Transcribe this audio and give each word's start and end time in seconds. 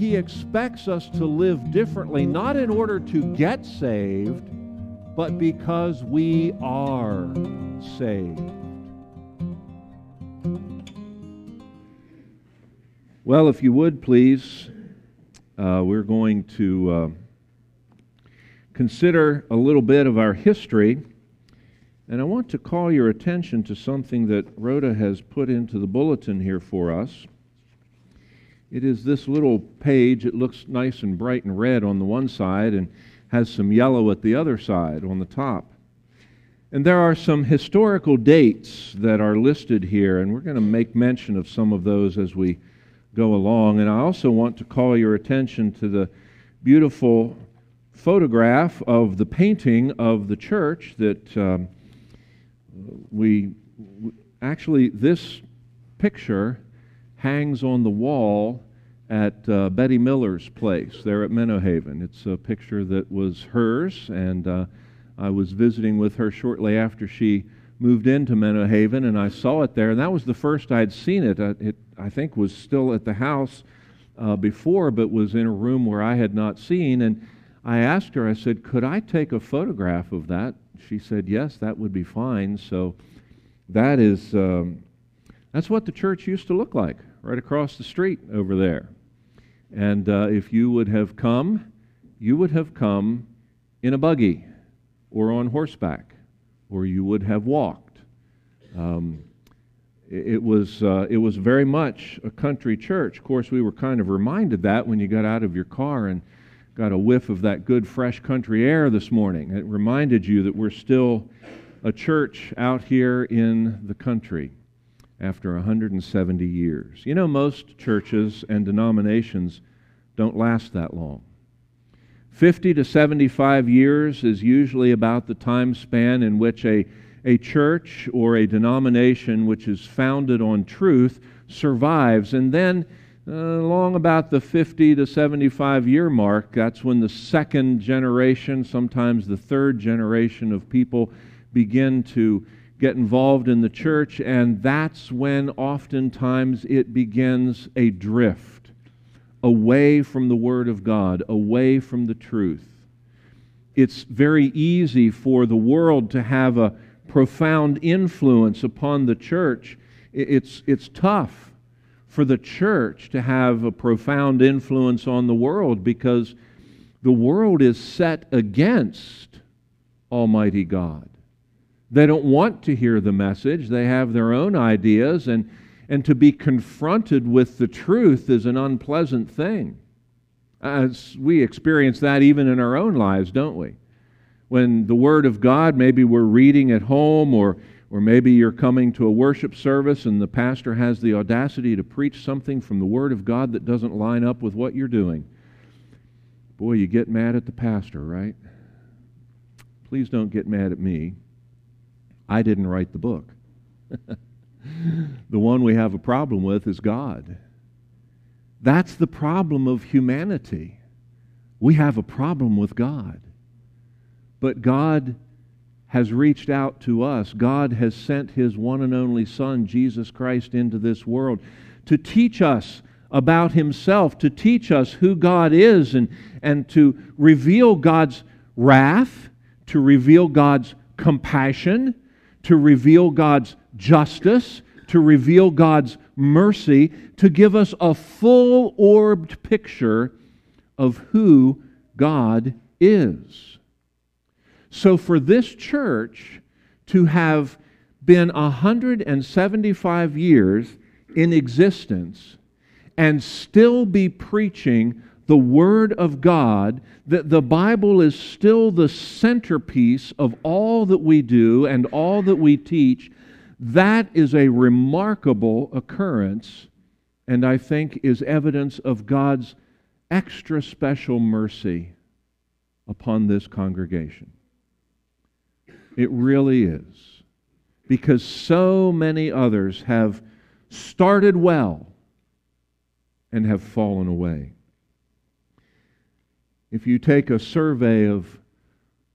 He 0.00 0.16
expects 0.16 0.88
us 0.88 1.10
to 1.10 1.26
live 1.26 1.72
differently, 1.72 2.24
not 2.24 2.56
in 2.56 2.70
order 2.70 2.98
to 2.98 3.36
get 3.36 3.66
saved, 3.66 4.48
but 5.14 5.36
because 5.36 6.02
we 6.02 6.54
are 6.62 7.30
saved. 7.98 8.50
Well, 13.26 13.48
if 13.48 13.62
you 13.62 13.74
would 13.74 14.00
please, 14.00 14.70
uh, 15.58 15.82
we're 15.84 16.02
going 16.02 16.44
to 16.56 16.90
uh, 16.90 17.08
consider 18.72 19.44
a 19.50 19.54
little 19.54 19.82
bit 19.82 20.06
of 20.06 20.16
our 20.16 20.32
history. 20.32 21.02
And 22.08 22.22
I 22.22 22.24
want 22.24 22.48
to 22.48 22.58
call 22.58 22.90
your 22.90 23.10
attention 23.10 23.62
to 23.64 23.76
something 23.76 24.28
that 24.28 24.46
Rhoda 24.56 24.94
has 24.94 25.20
put 25.20 25.50
into 25.50 25.78
the 25.78 25.86
bulletin 25.86 26.40
here 26.40 26.58
for 26.58 26.90
us. 26.90 27.26
It 28.70 28.84
is 28.84 29.02
this 29.02 29.26
little 29.26 29.58
page. 29.58 30.24
It 30.24 30.34
looks 30.34 30.66
nice 30.68 31.02
and 31.02 31.18
bright 31.18 31.44
and 31.44 31.58
red 31.58 31.82
on 31.82 31.98
the 31.98 32.04
one 32.04 32.28
side 32.28 32.72
and 32.72 32.88
has 33.28 33.50
some 33.50 33.72
yellow 33.72 34.10
at 34.10 34.22
the 34.22 34.36
other 34.36 34.58
side 34.58 35.04
on 35.04 35.18
the 35.18 35.24
top. 35.24 35.72
And 36.72 36.86
there 36.86 36.98
are 36.98 37.16
some 37.16 37.42
historical 37.42 38.16
dates 38.16 38.94
that 38.98 39.20
are 39.20 39.36
listed 39.36 39.82
here, 39.82 40.20
and 40.20 40.32
we're 40.32 40.40
going 40.40 40.54
to 40.54 40.60
make 40.60 40.94
mention 40.94 41.36
of 41.36 41.48
some 41.48 41.72
of 41.72 41.82
those 41.82 42.16
as 42.16 42.36
we 42.36 42.58
go 43.14 43.34
along. 43.34 43.80
And 43.80 43.90
I 43.90 43.98
also 43.98 44.30
want 44.30 44.56
to 44.58 44.64
call 44.64 44.96
your 44.96 45.16
attention 45.16 45.72
to 45.72 45.88
the 45.88 46.08
beautiful 46.62 47.36
photograph 47.90 48.80
of 48.86 49.16
the 49.16 49.26
painting 49.26 49.90
of 49.98 50.28
the 50.28 50.36
church 50.36 50.94
that 50.98 51.36
um, 51.36 51.68
we 53.10 53.50
actually, 54.40 54.90
this 54.90 55.40
picture 55.98 56.60
hangs 57.16 57.62
on 57.62 57.82
the 57.82 57.90
wall 57.90 58.62
at 59.10 59.48
uh, 59.48 59.68
Betty 59.68 59.98
Miller's 59.98 60.48
place 60.48 61.02
there 61.04 61.24
at 61.24 61.30
Haven. 61.30 62.00
It's 62.00 62.26
a 62.26 62.36
picture 62.36 62.84
that 62.84 63.10
was 63.10 63.42
hers, 63.42 64.08
and 64.08 64.46
uh, 64.46 64.66
I 65.18 65.28
was 65.30 65.50
visiting 65.50 65.98
with 65.98 66.14
her 66.14 66.30
shortly 66.30 66.78
after 66.78 67.08
she 67.08 67.44
moved 67.80 68.06
into 68.06 68.36
Haven, 68.68 69.04
and 69.04 69.18
I 69.18 69.28
saw 69.28 69.62
it 69.62 69.74
there, 69.74 69.90
and 69.90 69.98
that 69.98 70.12
was 70.12 70.24
the 70.24 70.32
first 70.34 70.70
I'd 70.70 70.92
seen 70.92 71.24
it. 71.24 71.40
Uh, 71.40 71.54
it, 71.58 71.74
I 71.98 72.08
think, 72.08 72.36
was 72.36 72.54
still 72.54 72.94
at 72.94 73.04
the 73.04 73.14
house 73.14 73.64
uh, 74.16 74.36
before, 74.36 74.92
but 74.92 75.10
was 75.10 75.34
in 75.34 75.46
a 75.46 75.52
room 75.52 75.86
where 75.86 76.02
I 76.02 76.14
had 76.14 76.32
not 76.32 76.56
seen, 76.56 77.02
and 77.02 77.26
I 77.64 77.78
asked 77.78 78.14
her, 78.14 78.28
I 78.28 78.34
said, 78.34 78.62
could 78.62 78.84
I 78.84 79.00
take 79.00 79.32
a 79.32 79.40
photograph 79.40 80.12
of 80.12 80.28
that? 80.28 80.54
She 80.88 81.00
said, 81.00 81.28
yes, 81.28 81.56
that 81.56 81.76
would 81.76 81.92
be 81.92 82.04
fine. 82.04 82.56
So 82.56 82.94
that 83.70 83.98
is, 83.98 84.34
um, 84.34 84.84
that's 85.52 85.68
what 85.68 85.84
the 85.84 85.92
church 85.92 86.28
used 86.28 86.46
to 86.46 86.56
look 86.56 86.76
like, 86.76 86.98
right 87.22 87.38
across 87.38 87.76
the 87.76 87.84
street 87.84 88.20
over 88.32 88.54
there. 88.54 88.88
And 89.74 90.08
uh, 90.08 90.28
if 90.30 90.52
you 90.52 90.70
would 90.70 90.88
have 90.88 91.16
come, 91.16 91.72
you 92.18 92.36
would 92.36 92.50
have 92.50 92.74
come 92.74 93.26
in 93.82 93.94
a 93.94 93.98
buggy 93.98 94.44
or 95.10 95.32
on 95.32 95.48
horseback, 95.48 96.14
or 96.68 96.86
you 96.86 97.04
would 97.04 97.22
have 97.22 97.44
walked. 97.44 97.98
Um, 98.76 99.24
it 100.10 100.42
was, 100.42 100.82
uh, 100.82 101.06
it 101.08 101.18
was 101.18 101.36
very 101.36 101.64
much 101.64 102.18
a 102.24 102.30
country 102.30 102.76
church. 102.76 103.18
Of 103.18 103.24
course, 103.24 103.52
we 103.52 103.62
were 103.62 103.72
kind 103.72 104.00
of 104.00 104.08
reminded 104.08 104.62
that 104.62 104.86
when 104.86 104.98
you 104.98 105.06
got 105.06 105.24
out 105.24 105.44
of 105.44 105.54
your 105.54 105.64
car 105.64 106.08
and 106.08 106.20
got 106.74 106.90
a 106.90 106.98
whiff 106.98 107.28
of 107.28 107.42
that 107.42 107.64
good, 107.64 107.86
fresh 107.86 108.20
country 108.20 108.68
air 108.68 108.90
this 108.90 109.12
morning. 109.12 109.56
It 109.56 109.64
reminded 109.64 110.26
you 110.26 110.42
that 110.42 110.54
we're 110.54 110.70
still 110.70 111.28
a 111.84 111.92
church 111.92 112.52
out 112.56 112.82
here 112.82 113.24
in 113.24 113.86
the 113.86 113.94
country 113.94 114.50
after 115.20 115.54
170 115.54 116.46
years. 116.46 117.04
You 117.04 117.14
know, 117.14 117.28
most 117.28 117.76
churches 117.78 118.44
and 118.48 118.64
denominations 118.64 119.60
don't 120.16 120.36
last 120.36 120.72
that 120.72 120.94
long. 120.94 121.22
50 122.30 122.74
to 122.74 122.84
75 122.84 123.68
years 123.68 124.24
is 124.24 124.42
usually 124.42 124.92
about 124.92 125.26
the 125.26 125.34
time 125.34 125.74
span 125.74 126.22
in 126.22 126.38
which 126.38 126.64
a, 126.64 126.86
a 127.24 127.36
church 127.36 128.08
or 128.12 128.36
a 128.36 128.46
denomination 128.46 129.46
which 129.46 129.68
is 129.68 129.84
founded 129.84 130.40
on 130.40 130.64
truth 130.64 131.20
survives. 131.48 132.32
And 132.32 132.52
then 132.52 132.86
uh, 133.28 133.32
along 133.32 133.94
about 133.94 134.30
the 134.30 134.40
50 134.40 134.94
to 134.94 135.06
75 135.06 135.86
year 135.86 136.08
mark, 136.08 136.52
that's 136.52 136.82
when 136.82 137.00
the 137.00 137.08
second 137.08 137.80
generation, 137.80 138.64
sometimes 138.64 139.26
the 139.26 139.36
third 139.36 139.78
generation 139.78 140.52
of 140.52 140.68
people 140.68 141.10
begin 141.52 142.02
to 142.02 142.46
get 142.80 142.96
involved 142.96 143.46
in 143.46 143.60
the 143.60 143.68
church, 143.68 144.20
and 144.20 144.62
that's 144.62 145.12
when 145.12 145.50
oftentimes 145.50 146.64
it 146.64 146.94
begins 146.94 147.68
a 147.76 147.90
drift 147.90 148.70
away 149.42 150.02
from 150.02 150.28
the 150.28 150.36
Word 150.36 150.66
of 150.66 150.82
God, 150.82 151.22
away 151.28 151.78
from 151.78 152.06
the 152.06 152.14
truth. 152.14 152.66
It's 153.74 154.04
very 154.04 154.46
easy 154.46 155.10
for 155.10 155.44
the 155.44 155.56
world 155.56 156.10
to 156.12 156.22
have 156.22 156.56
a 156.56 156.74
profound 157.06 157.78
influence 157.82 158.64
upon 158.64 159.04
the 159.04 159.14
church. 159.14 159.78
It's, 160.12 160.62
it's 160.66 160.88
tough 160.88 161.52
for 162.08 162.24
the 162.24 162.38
church 162.38 163.10
to 163.10 163.20
have 163.20 163.62
a 163.62 163.70
profound 163.70 164.40
influence 164.40 165.06
on 165.06 165.26
the 165.26 165.34
world 165.34 165.84
because 165.84 166.34
the 167.02 167.12
world 167.12 167.60
is 167.60 167.78
set 167.78 168.24
against 168.32 169.40
Almighty 170.10 170.64
God. 170.64 171.09
They 171.90 172.06
don't 172.06 172.24
want 172.24 172.62
to 172.64 172.76
hear 172.76 173.00
the 173.00 173.12
message, 173.12 173.68
they 173.68 173.86
have 173.86 174.12
their 174.12 174.32
own 174.32 174.54
ideas, 174.54 175.28
and, 175.28 175.50
and 175.88 176.04
to 176.04 176.14
be 176.14 176.32
confronted 176.32 177.26
with 177.26 177.58
the 177.58 177.66
truth 177.66 178.30
is 178.30 178.46
an 178.46 178.56
unpleasant 178.56 179.30
thing. 179.30 179.78
As 180.60 181.16
we 181.18 181.42
experience 181.42 182.00
that 182.00 182.22
even 182.22 182.46
in 182.46 182.60
our 182.60 182.76
own 182.76 182.94
lives, 182.94 183.32
don't 183.32 183.56
we? 183.56 183.74
When 184.48 184.86
the 184.86 184.94
Word 184.94 185.26
of 185.26 185.40
God, 185.40 185.76
maybe 185.76 186.04
we're 186.04 186.22
reading 186.22 186.70
at 186.70 186.82
home 186.82 187.34
or 187.34 187.56
or 187.90 188.00
maybe 188.00 188.30
you're 188.30 188.52
coming 188.52 188.92
to 188.92 189.06
a 189.06 189.10
worship 189.10 189.54
service 189.54 190.06
and 190.06 190.22
the 190.22 190.28
pastor 190.28 190.76
has 190.76 191.00
the 191.00 191.14
audacity 191.14 191.74
to 191.74 191.82
preach 191.82 192.24
something 192.24 192.60
from 192.60 192.78
the 192.78 192.86
Word 192.86 193.10
of 193.10 193.24
God 193.24 193.52
that 193.52 193.64
doesn't 193.64 193.94
line 193.96 194.22
up 194.22 194.42
with 194.42 194.54
what 194.54 194.76
you're 194.76 194.86
doing. 194.86 195.24
Boy, 196.56 196.74
you 196.74 196.86
get 196.86 197.08
mad 197.08 197.34
at 197.34 197.46
the 197.46 197.52
pastor, 197.52 198.00
right? 198.00 198.36
Please 199.88 200.08
don't 200.08 200.30
get 200.30 200.46
mad 200.46 200.70
at 200.70 200.78
me. 200.78 201.14
I 202.30 202.42
didn't 202.42 202.68
write 202.68 202.92
the 202.92 202.98
book. 202.98 203.28
the 205.30 205.38
one 205.38 205.64
we 205.64 205.74
have 205.74 205.92
a 205.94 205.98
problem 205.98 206.44
with 206.44 206.68
is 206.68 206.78
God. 206.78 207.36
That's 208.62 208.94
the 208.94 209.08
problem 209.08 209.66
of 209.66 209.82
humanity. 209.82 210.78
We 211.58 211.74
have 211.74 211.98
a 211.98 212.02
problem 212.04 212.56
with 212.56 212.76
God. 212.76 213.20
But 214.38 214.62
God 214.62 215.16
has 215.88 216.12
reached 216.12 216.48
out 216.48 216.80
to 216.82 217.02
us. 217.02 217.32
God 217.32 217.72
has 217.72 217.96
sent 217.96 218.30
His 218.30 218.56
one 218.56 218.82
and 218.82 218.94
only 218.94 219.26
Son, 219.26 219.66
Jesus 219.66 220.12
Christ, 220.12 220.54
into 220.54 220.78
this 220.78 221.04
world 221.04 221.40
to 221.86 221.98
teach 221.98 222.40
us 222.40 222.80
about 223.10 223.52
Himself, 223.52 224.16
to 224.18 224.30
teach 224.30 224.70
us 224.70 224.92
who 224.92 225.16
God 225.16 225.52
is, 225.52 225.96
and, 225.96 226.08
and 226.42 226.68
to 226.68 226.96
reveal 227.18 227.74
God's 227.74 228.22
wrath, 228.56 229.30
to 229.66 229.80
reveal 229.80 230.28
God's 230.28 230.76
compassion, 230.96 231.94
to 232.50 232.56
reveal 232.56 233.12
God's 233.12 233.54
justice, 233.76 234.62
to 234.88 234.98
reveal 234.98 235.52
God's 235.52 235.96
mercy, 236.16 236.88
to 237.16 237.28
give 237.28 237.54
us 237.54 237.74
a 237.80 237.94
full 237.94 238.74
orbed 238.76 239.40
picture 239.44 240.12
of 240.76 240.96
who 241.12 241.62
God 241.96 242.54
is. 242.80 243.58
So 244.68 244.96
for 244.96 245.20
this 245.20 245.46
church 245.54 246.40
to 246.86 247.04
have 247.04 247.56
been 248.04 248.30
175 248.30 250.18
years 250.18 250.76
in 251.14 251.32
existence 251.32 252.36
and 252.96 253.22
still 253.22 253.86
be 253.86 254.08
preaching 254.08 255.00
the 255.30 255.36
Word 255.36 255.92
of 255.92 256.20
God, 256.20 256.80
that 257.06 257.30
the 257.30 257.40
Bible 257.40 258.00
is 258.00 258.18
still 258.18 258.72
the 258.72 258.88
centerpiece 258.88 260.12
of 260.18 260.34
all 260.42 260.86
that 260.86 260.98
we 260.98 261.22
do 261.22 261.66
and 261.66 261.86
all 261.86 262.20
that 262.22 262.34
we 262.34 262.56
teach, 262.56 263.12
that 263.60 264.08
is 264.12 264.34
a 264.34 264.48
remarkable 264.48 265.70
occurrence, 265.72 266.66
and 267.28 267.46
I 267.46 267.58
think 267.58 268.00
is 268.02 268.22
evidence 268.22 268.80
of 268.80 269.06
God's 269.06 269.54
extra 270.10 270.60
special 270.60 271.20
mercy 271.20 271.92
upon 272.88 273.28
this 273.28 273.46
congregation. 273.46 274.32
It 275.96 276.10
really 276.10 276.64
is. 276.64 277.22
Because 277.86 278.24
so 278.24 278.90
many 278.90 279.30
others 279.30 279.82
have 279.82 280.22
started 280.70 281.36
well 281.36 281.86
and 283.30 283.46
have 283.46 283.62
fallen 283.62 284.08
away. 284.08 284.54
If 286.70 286.86
you 286.86 287.00
take 287.00 287.30
a 287.30 287.38
survey 287.38 288.06
of 288.06 288.38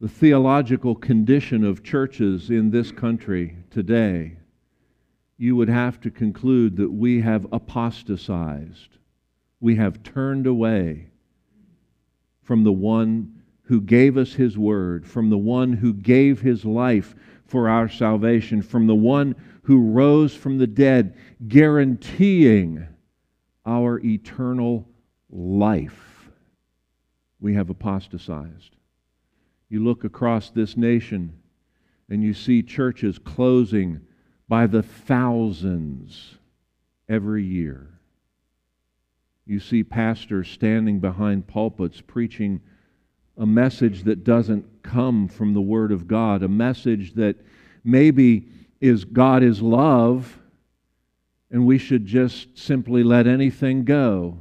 the 0.02 0.10
theological 0.10 0.94
condition 0.94 1.63
of 1.63 1.84
churches 1.84 2.50
in 2.50 2.69
this 2.69 2.92
country 2.92 3.56
today, 3.72 4.36
you 5.38 5.56
would 5.56 5.69
have 5.69 6.02
to 6.02 6.12
conclude 6.12 6.75
that 6.78 6.92
we 6.92 7.22
have 7.22 7.48
apostatized. 7.54 8.98
we 9.62 9.78
have 9.78 10.04
turned 10.04 10.46
away 10.46 11.07
from 12.42 12.63
the 12.63 12.74
one 12.74 13.42
who 13.63 13.81
gave 13.81 14.18
us 14.18 14.34
his 14.34 14.58
word, 14.58 15.08
from 15.08 15.30
the 15.30 15.38
one 15.38 15.74
who 15.74 15.94
gave 15.94 16.42
his 16.42 16.66
life 16.66 17.16
for 17.46 17.69
our 17.69 17.88
salvation, 17.88 18.62
from 18.62 18.86
the 18.86 18.94
one 18.94 19.34
who 19.63 19.80
rose 19.80 20.36
from 20.36 20.58
the 20.58 20.68
dead, 20.68 21.16
guaranteeing 21.48 22.86
our 23.66 24.00
eternal 24.04 24.88
life. 25.31 26.14
We 27.40 27.54
have 27.56 27.70
apostatized. 27.70 28.76
You 29.70 29.84
look 29.84 30.04
across 30.04 30.50
this 30.50 30.78
nation 30.78 31.40
and 32.10 32.24
you 32.24 32.34
see 32.34 32.62
churches 32.62 33.18
closing 33.18 34.02
by 34.48 34.68
the 34.68 34.84
thousands 34.84 36.36
every 37.10 37.44
year. 37.44 37.88
You 39.46 39.60
see 39.60 39.84
pastors 39.84 40.50
standing 40.50 41.00
behind 41.00 41.48
pulpits 41.48 42.02
preaching 42.02 42.62
a 43.38 43.46
message 43.46 44.04
that 44.04 44.24
doesn't 44.24 44.66
come 44.82 45.28
from 45.28 45.54
the 45.54 45.62
Word 45.62 45.92
of 45.92 46.08
God, 46.08 46.42
a 46.42 46.48
message 46.48 47.14
that 47.16 47.36
maybe 47.84 48.48
is 48.80 49.04
God 49.04 49.44
is 49.44 49.62
love, 49.62 50.40
and 51.52 51.66
we 51.66 51.78
should 51.78 52.06
just 52.06 52.58
simply 52.58 53.04
let 53.04 53.28
anything 53.28 53.84
go. 53.84 54.40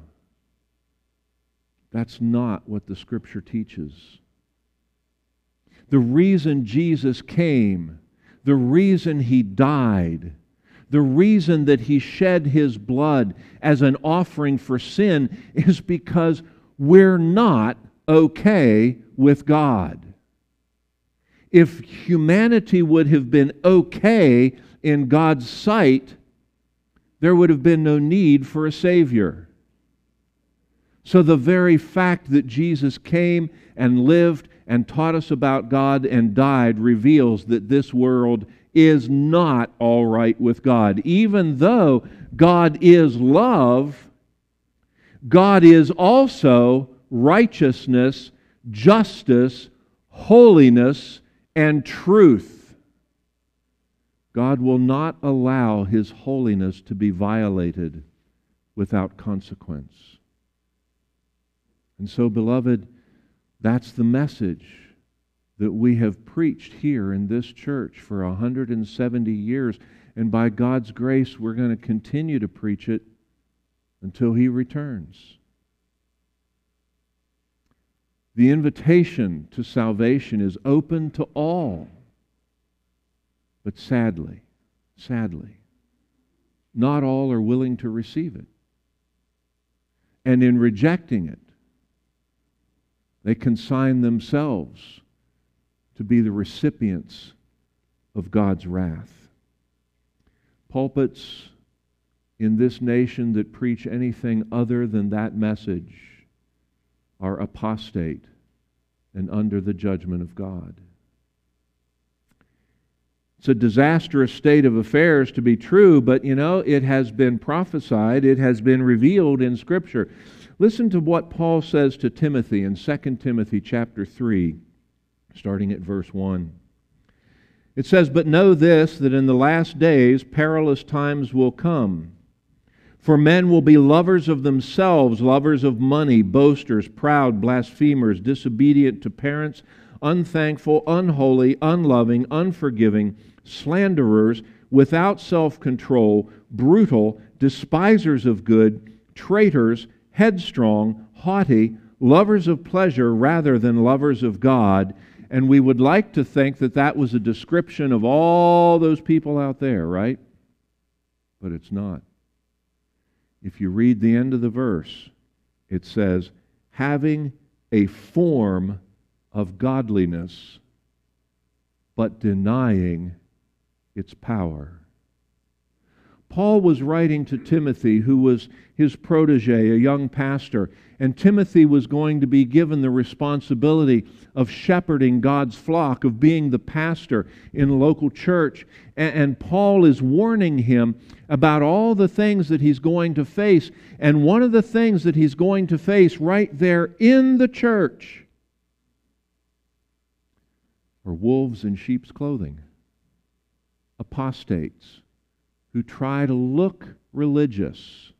That's 1.94 2.20
not 2.20 2.68
what 2.68 2.88
the 2.88 2.96
Scripture 2.96 3.40
teaches. 3.40 4.18
The 5.90 6.00
reason 6.00 6.64
Jesus 6.64 7.22
came, 7.22 8.00
the 8.42 8.56
reason 8.56 9.20
He 9.20 9.44
died, 9.44 10.32
the 10.90 11.00
reason 11.00 11.66
that 11.66 11.82
He 11.82 12.00
shed 12.00 12.48
His 12.48 12.78
blood 12.78 13.36
as 13.62 13.80
an 13.80 13.96
offering 14.02 14.58
for 14.58 14.76
sin 14.76 15.40
is 15.54 15.80
because 15.80 16.42
we're 16.78 17.16
not 17.16 17.76
okay 18.08 18.98
with 19.16 19.46
God. 19.46 20.14
If 21.52 21.78
humanity 21.78 22.82
would 22.82 23.06
have 23.06 23.30
been 23.30 23.52
okay 23.64 24.56
in 24.82 25.06
God's 25.06 25.48
sight, 25.48 26.16
there 27.20 27.36
would 27.36 27.50
have 27.50 27.62
been 27.62 27.84
no 27.84 28.00
need 28.00 28.48
for 28.48 28.66
a 28.66 28.72
Savior. 28.72 29.48
So, 31.04 31.22
the 31.22 31.36
very 31.36 31.76
fact 31.76 32.30
that 32.30 32.46
Jesus 32.46 32.96
came 32.96 33.50
and 33.76 34.04
lived 34.04 34.48
and 34.66 34.88
taught 34.88 35.14
us 35.14 35.30
about 35.30 35.68
God 35.68 36.06
and 36.06 36.34
died 36.34 36.78
reveals 36.78 37.44
that 37.46 37.68
this 37.68 37.92
world 37.92 38.46
is 38.72 39.08
not 39.08 39.70
all 39.78 40.06
right 40.06 40.38
with 40.40 40.62
God. 40.62 41.02
Even 41.04 41.58
though 41.58 42.04
God 42.34 42.78
is 42.80 43.16
love, 43.16 44.08
God 45.28 45.62
is 45.62 45.90
also 45.90 46.88
righteousness, 47.10 48.32
justice, 48.70 49.68
holiness, 50.08 51.20
and 51.54 51.84
truth. 51.84 52.74
God 54.32 54.60
will 54.60 54.78
not 54.78 55.16
allow 55.22 55.84
his 55.84 56.10
holiness 56.10 56.80
to 56.82 56.94
be 56.94 57.10
violated 57.10 58.02
without 58.74 59.16
consequence. 59.16 60.13
And 61.98 62.08
so, 62.08 62.28
beloved, 62.28 62.86
that's 63.60 63.92
the 63.92 64.04
message 64.04 64.66
that 65.58 65.72
we 65.72 65.96
have 65.96 66.24
preached 66.24 66.72
here 66.72 67.12
in 67.12 67.28
this 67.28 67.46
church 67.46 68.00
for 68.00 68.26
170 68.26 69.32
years. 69.32 69.78
And 70.16 70.30
by 70.30 70.48
God's 70.48 70.90
grace, 70.90 71.38
we're 71.38 71.54
going 71.54 71.70
to 71.70 71.76
continue 71.76 72.38
to 72.38 72.48
preach 72.48 72.88
it 72.88 73.02
until 74.02 74.34
He 74.34 74.48
returns. 74.48 75.38
The 78.36 78.50
invitation 78.50 79.48
to 79.52 79.62
salvation 79.62 80.40
is 80.40 80.58
open 80.64 81.10
to 81.12 81.28
all. 81.34 81.88
But 83.62 83.78
sadly, 83.78 84.42
sadly, 84.96 85.56
not 86.74 87.04
all 87.04 87.32
are 87.32 87.40
willing 87.40 87.76
to 87.78 87.88
receive 87.88 88.34
it. 88.34 88.46
And 90.24 90.42
in 90.42 90.58
rejecting 90.58 91.28
it, 91.28 91.38
they 93.24 93.34
consign 93.34 94.02
themselves 94.02 95.00
to 95.96 96.04
be 96.04 96.20
the 96.20 96.30
recipients 96.30 97.32
of 98.14 98.30
God's 98.30 98.66
wrath. 98.66 99.28
Pulpits 100.68 101.48
in 102.38 102.56
this 102.56 102.80
nation 102.80 103.32
that 103.32 103.52
preach 103.52 103.86
anything 103.86 104.44
other 104.52 104.86
than 104.86 105.10
that 105.10 105.36
message 105.36 106.26
are 107.20 107.40
apostate 107.40 108.24
and 109.14 109.30
under 109.30 109.60
the 109.60 109.74
judgment 109.74 110.20
of 110.20 110.34
God. 110.34 110.80
It's 113.44 113.50
a 113.50 113.54
disastrous 113.54 114.32
state 114.32 114.64
of 114.64 114.74
affairs 114.74 115.30
to 115.32 115.42
be 115.42 115.54
true, 115.54 116.00
but 116.00 116.24
you 116.24 116.34
know, 116.34 116.60
it 116.60 116.82
has 116.82 117.12
been 117.12 117.38
prophesied, 117.38 118.24
it 118.24 118.38
has 118.38 118.62
been 118.62 118.82
revealed 118.82 119.42
in 119.42 119.54
Scripture. 119.54 120.08
Listen 120.58 120.88
to 120.88 120.98
what 120.98 121.28
Paul 121.28 121.60
says 121.60 121.98
to 121.98 122.08
Timothy 122.08 122.62
in 122.62 122.74
2 122.74 122.96
Timothy 123.16 123.60
chapter 123.60 124.06
3, 124.06 124.56
starting 125.34 125.72
at 125.72 125.80
verse 125.80 126.14
1. 126.14 126.54
It 127.76 127.84
says, 127.84 128.08
But 128.08 128.26
know 128.26 128.54
this, 128.54 128.96
that 128.96 129.12
in 129.12 129.26
the 129.26 129.34
last 129.34 129.78
days 129.78 130.24
perilous 130.24 130.82
times 130.82 131.34
will 131.34 131.52
come. 131.52 132.12
For 132.98 133.18
men 133.18 133.50
will 133.50 133.60
be 133.60 133.76
lovers 133.76 134.26
of 134.26 134.42
themselves, 134.42 135.20
lovers 135.20 135.64
of 135.64 135.78
money, 135.78 136.22
boasters, 136.22 136.88
proud, 136.88 137.42
blasphemers, 137.42 138.20
disobedient 138.20 139.02
to 139.02 139.10
parents, 139.10 139.62
unthankful, 140.00 140.82
unholy, 140.86 141.58
unloving, 141.60 142.24
unforgiving, 142.30 143.14
slanderers, 143.44 144.42
without 144.70 145.20
self 145.20 145.60
control, 145.60 146.30
brutal, 146.50 147.20
despisers 147.38 148.26
of 148.26 148.44
good, 148.44 148.98
traitors, 149.14 149.86
headstrong, 150.10 151.06
haughty, 151.14 151.76
lovers 152.00 152.48
of 152.48 152.64
pleasure 152.64 153.14
rather 153.14 153.58
than 153.58 153.84
lovers 153.84 154.22
of 154.22 154.40
God. 154.40 154.94
And 155.30 155.48
we 155.48 155.60
would 155.60 155.80
like 155.80 156.12
to 156.12 156.24
think 156.24 156.58
that 156.58 156.74
that 156.74 156.96
was 156.96 157.14
a 157.14 157.20
description 157.20 157.92
of 157.92 158.04
all 158.04 158.78
those 158.78 159.00
people 159.00 159.38
out 159.38 159.58
there, 159.58 159.86
right? 159.86 160.18
But 161.40 161.52
it's 161.52 161.72
not 161.72 162.02
if 163.44 163.60
you 163.60 163.68
read 163.68 164.00
the 164.00 164.16
end 164.16 164.32
of 164.32 164.40
the 164.40 164.48
verse, 164.48 165.10
it 165.68 165.84
says, 165.84 166.30
having 166.70 167.30
a 167.70 167.86
form 167.86 168.80
of 169.32 169.58
godliness, 169.58 170.58
but 171.94 172.18
denying 172.18 173.14
its 173.94 174.14
power. 174.14 174.80
Paul 176.28 176.60
was 176.62 176.82
writing 176.82 177.24
to 177.26 177.38
Timothy, 177.38 178.00
who 178.00 178.16
was 178.16 178.48
his 178.74 178.96
protege, 178.96 179.70
a 179.70 179.76
young 179.76 180.08
pastor, 180.08 180.68
and 180.98 181.16
Timothy 181.16 181.64
was 181.64 181.86
going 181.86 182.20
to 182.20 182.26
be 182.26 182.44
given 182.44 182.82
the 182.82 182.90
responsibility 182.90 184.04
of 184.34 184.50
shepherding 184.50 185.20
God's 185.20 185.56
flock, 185.56 186.02
of 186.02 186.18
being 186.18 186.50
the 186.50 186.58
pastor 186.58 187.26
in 187.52 187.68
a 187.68 187.74
local 187.74 188.10
church. 188.10 188.66
And, 188.96 189.38
Paul 189.38 189.84
is 189.84 190.02
warning 190.02 190.58
him 190.58 190.98
about 191.28 191.62
all 191.62 191.94
the 191.94 192.08
things 192.08 192.48
that 192.48 192.60
he's 192.60 192.78
going 192.78 193.14
to 193.14 193.24
face. 193.24 193.70
And 194.00 194.24
one 194.24 194.42
of 194.42 194.50
the 194.50 194.62
things 194.62 195.04
that 195.04 195.14
he's 195.14 195.34
going 195.34 195.68
to 195.68 195.78
face 195.78 196.16
right 196.18 196.56
there 196.58 196.94
in 196.98 197.38
the 197.38 197.48
church 197.48 198.24
are 201.06 201.14
wolves 201.14 201.64
in 201.64 201.76
sheep's 201.76 202.10
clothing, 202.10 202.60
apostates 204.10 205.00
who 205.72 205.82
try 205.82 206.26
to 206.26 206.34
look 206.34 206.86
religious 207.12 208.12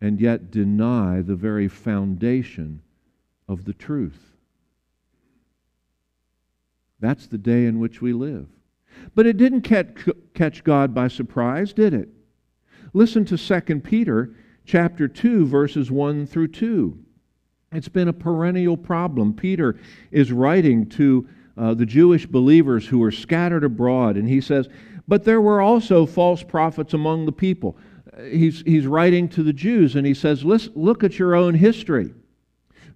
and 0.00 0.20
yet 0.20 0.50
deny 0.50 1.20
the 1.22 1.34
very 1.34 1.68
foundation 1.68 2.80
of 3.48 3.64
the 3.64 3.74
truth. 3.74 4.32
That's 7.00 7.26
the 7.26 7.38
day 7.38 7.66
in 7.66 7.78
which 7.78 8.00
we 8.00 8.12
live. 8.12 8.46
But 9.14 9.26
it 9.26 9.36
didn't 9.36 9.62
catch 9.62 10.64
God 10.64 10.94
by 10.94 11.08
surprise, 11.08 11.72
did 11.72 11.92
it? 11.92 12.08
Listen 12.92 13.24
to 13.26 13.36
2 13.36 13.80
Peter 13.80 14.34
chapter 14.64 15.06
2 15.06 15.46
verses 15.46 15.90
1 15.90 16.26
through 16.26 16.48
2. 16.48 16.98
It's 17.72 17.88
been 17.88 18.08
a 18.08 18.12
perennial 18.12 18.76
problem. 18.76 19.34
Peter 19.34 19.78
is 20.10 20.32
writing 20.32 20.88
to 20.90 21.28
uh, 21.56 21.74
the 21.74 21.86
Jewish 21.86 22.26
believers 22.26 22.86
who 22.86 22.98
were 22.98 23.10
scattered 23.10 23.64
abroad, 23.64 24.16
and 24.16 24.28
he 24.28 24.40
says, 24.40 24.68
but 25.08 25.24
there 25.24 25.40
were 25.40 25.60
also 25.60 26.04
false 26.06 26.42
prophets 26.42 26.94
among 26.94 27.26
the 27.26 27.32
people. 27.32 27.76
He's, 28.28 28.62
he's 28.62 28.86
writing 28.86 29.28
to 29.30 29.42
the 29.42 29.52
Jews 29.52 29.94
and 29.94 30.06
he 30.06 30.14
says, 30.14 30.44
Look 30.44 31.04
at 31.04 31.18
your 31.18 31.34
own 31.34 31.54
history. 31.54 32.12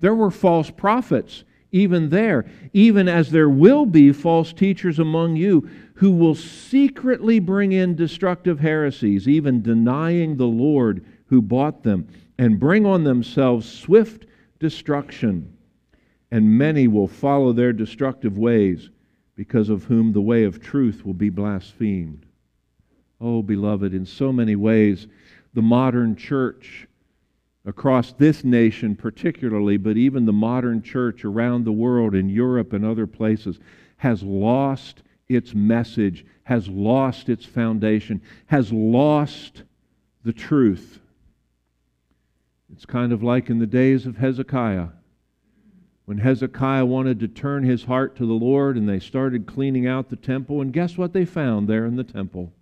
There 0.00 0.14
were 0.14 0.30
false 0.30 0.70
prophets 0.70 1.44
even 1.72 2.08
there, 2.08 2.46
even 2.72 3.08
as 3.08 3.30
there 3.30 3.48
will 3.48 3.86
be 3.86 4.12
false 4.12 4.52
teachers 4.52 4.98
among 4.98 5.36
you 5.36 5.68
who 5.94 6.10
will 6.10 6.34
secretly 6.34 7.38
bring 7.38 7.72
in 7.72 7.94
destructive 7.94 8.58
heresies, 8.58 9.28
even 9.28 9.62
denying 9.62 10.36
the 10.36 10.46
Lord 10.46 11.04
who 11.26 11.40
bought 11.40 11.84
them, 11.84 12.08
and 12.38 12.58
bring 12.58 12.86
on 12.86 13.04
themselves 13.04 13.70
swift 13.70 14.26
destruction, 14.58 15.56
and 16.30 16.58
many 16.58 16.86
will 16.88 17.08
follow 17.08 17.52
their 17.52 17.72
destructive 17.72 18.38
ways, 18.38 18.90
because 19.34 19.68
of 19.68 19.84
whom 19.84 20.12
the 20.12 20.20
way 20.20 20.44
of 20.44 20.60
truth 20.60 21.04
will 21.04 21.14
be 21.14 21.30
blasphemed. 21.30 22.26
Oh, 23.20 23.42
beloved, 23.42 23.94
in 23.94 24.04
so 24.04 24.32
many 24.32 24.54
ways, 24.54 25.06
the 25.54 25.62
modern 25.62 26.14
church 26.14 26.86
across 27.66 28.12
this 28.12 28.44
nation 28.44 28.96
particularly, 28.96 29.76
but 29.76 29.96
even 29.96 30.24
the 30.24 30.32
modern 30.32 30.82
church 30.82 31.24
around 31.24 31.64
the 31.64 31.72
world 31.72 32.14
in 32.14 32.28
Europe 32.28 32.72
and 32.72 32.84
other 32.84 33.06
places, 33.06 33.58
has 33.96 34.22
lost 34.22 35.02
its 35.28 35.54
message, 35.54 36.24
has 36.44 36.68
lost 36.68 37.28
its 37.28 37.44
foundation, 37.44 38.20
has 38.46 38.72
lost 38.72 39.62
the 40.24 40.32
truth. 40.32 41.00
It's 42.72 42.86
kind 42.86 43.12
of 43.12 43.22
like 43.22 43.50
in 43.50 43.58
the 43.58 43.66
days 43.66 44.06
of 44.06 44.16
Hezekiah. 44.16 44.88
When 46.10 46.18
Hezekiah 46.18 46.86
wanted 46.86 47.20
to 47.20 47.28
turn 47.28 47.62
his 47.62 47.84
heart 47.84 48.16
to 48.16 48.26
the 48.26 48.32
Lord 48.32 48.76
and 48.76 48.88
they 48.88 48.98
started 48.98 49.46
cleaning 49.46 49.86
out 49.86 50.08
the 50.08 50.16
temple, 50.16 50.60
and 50.60 50.72
guess 50.72 50.98
what 50.98 51.12
they 51.12 51.24
found 51.24 51.68
there 51.68 51.86
in 51.86 51.94
the 51.94 52.02
temple? 52.02 52.52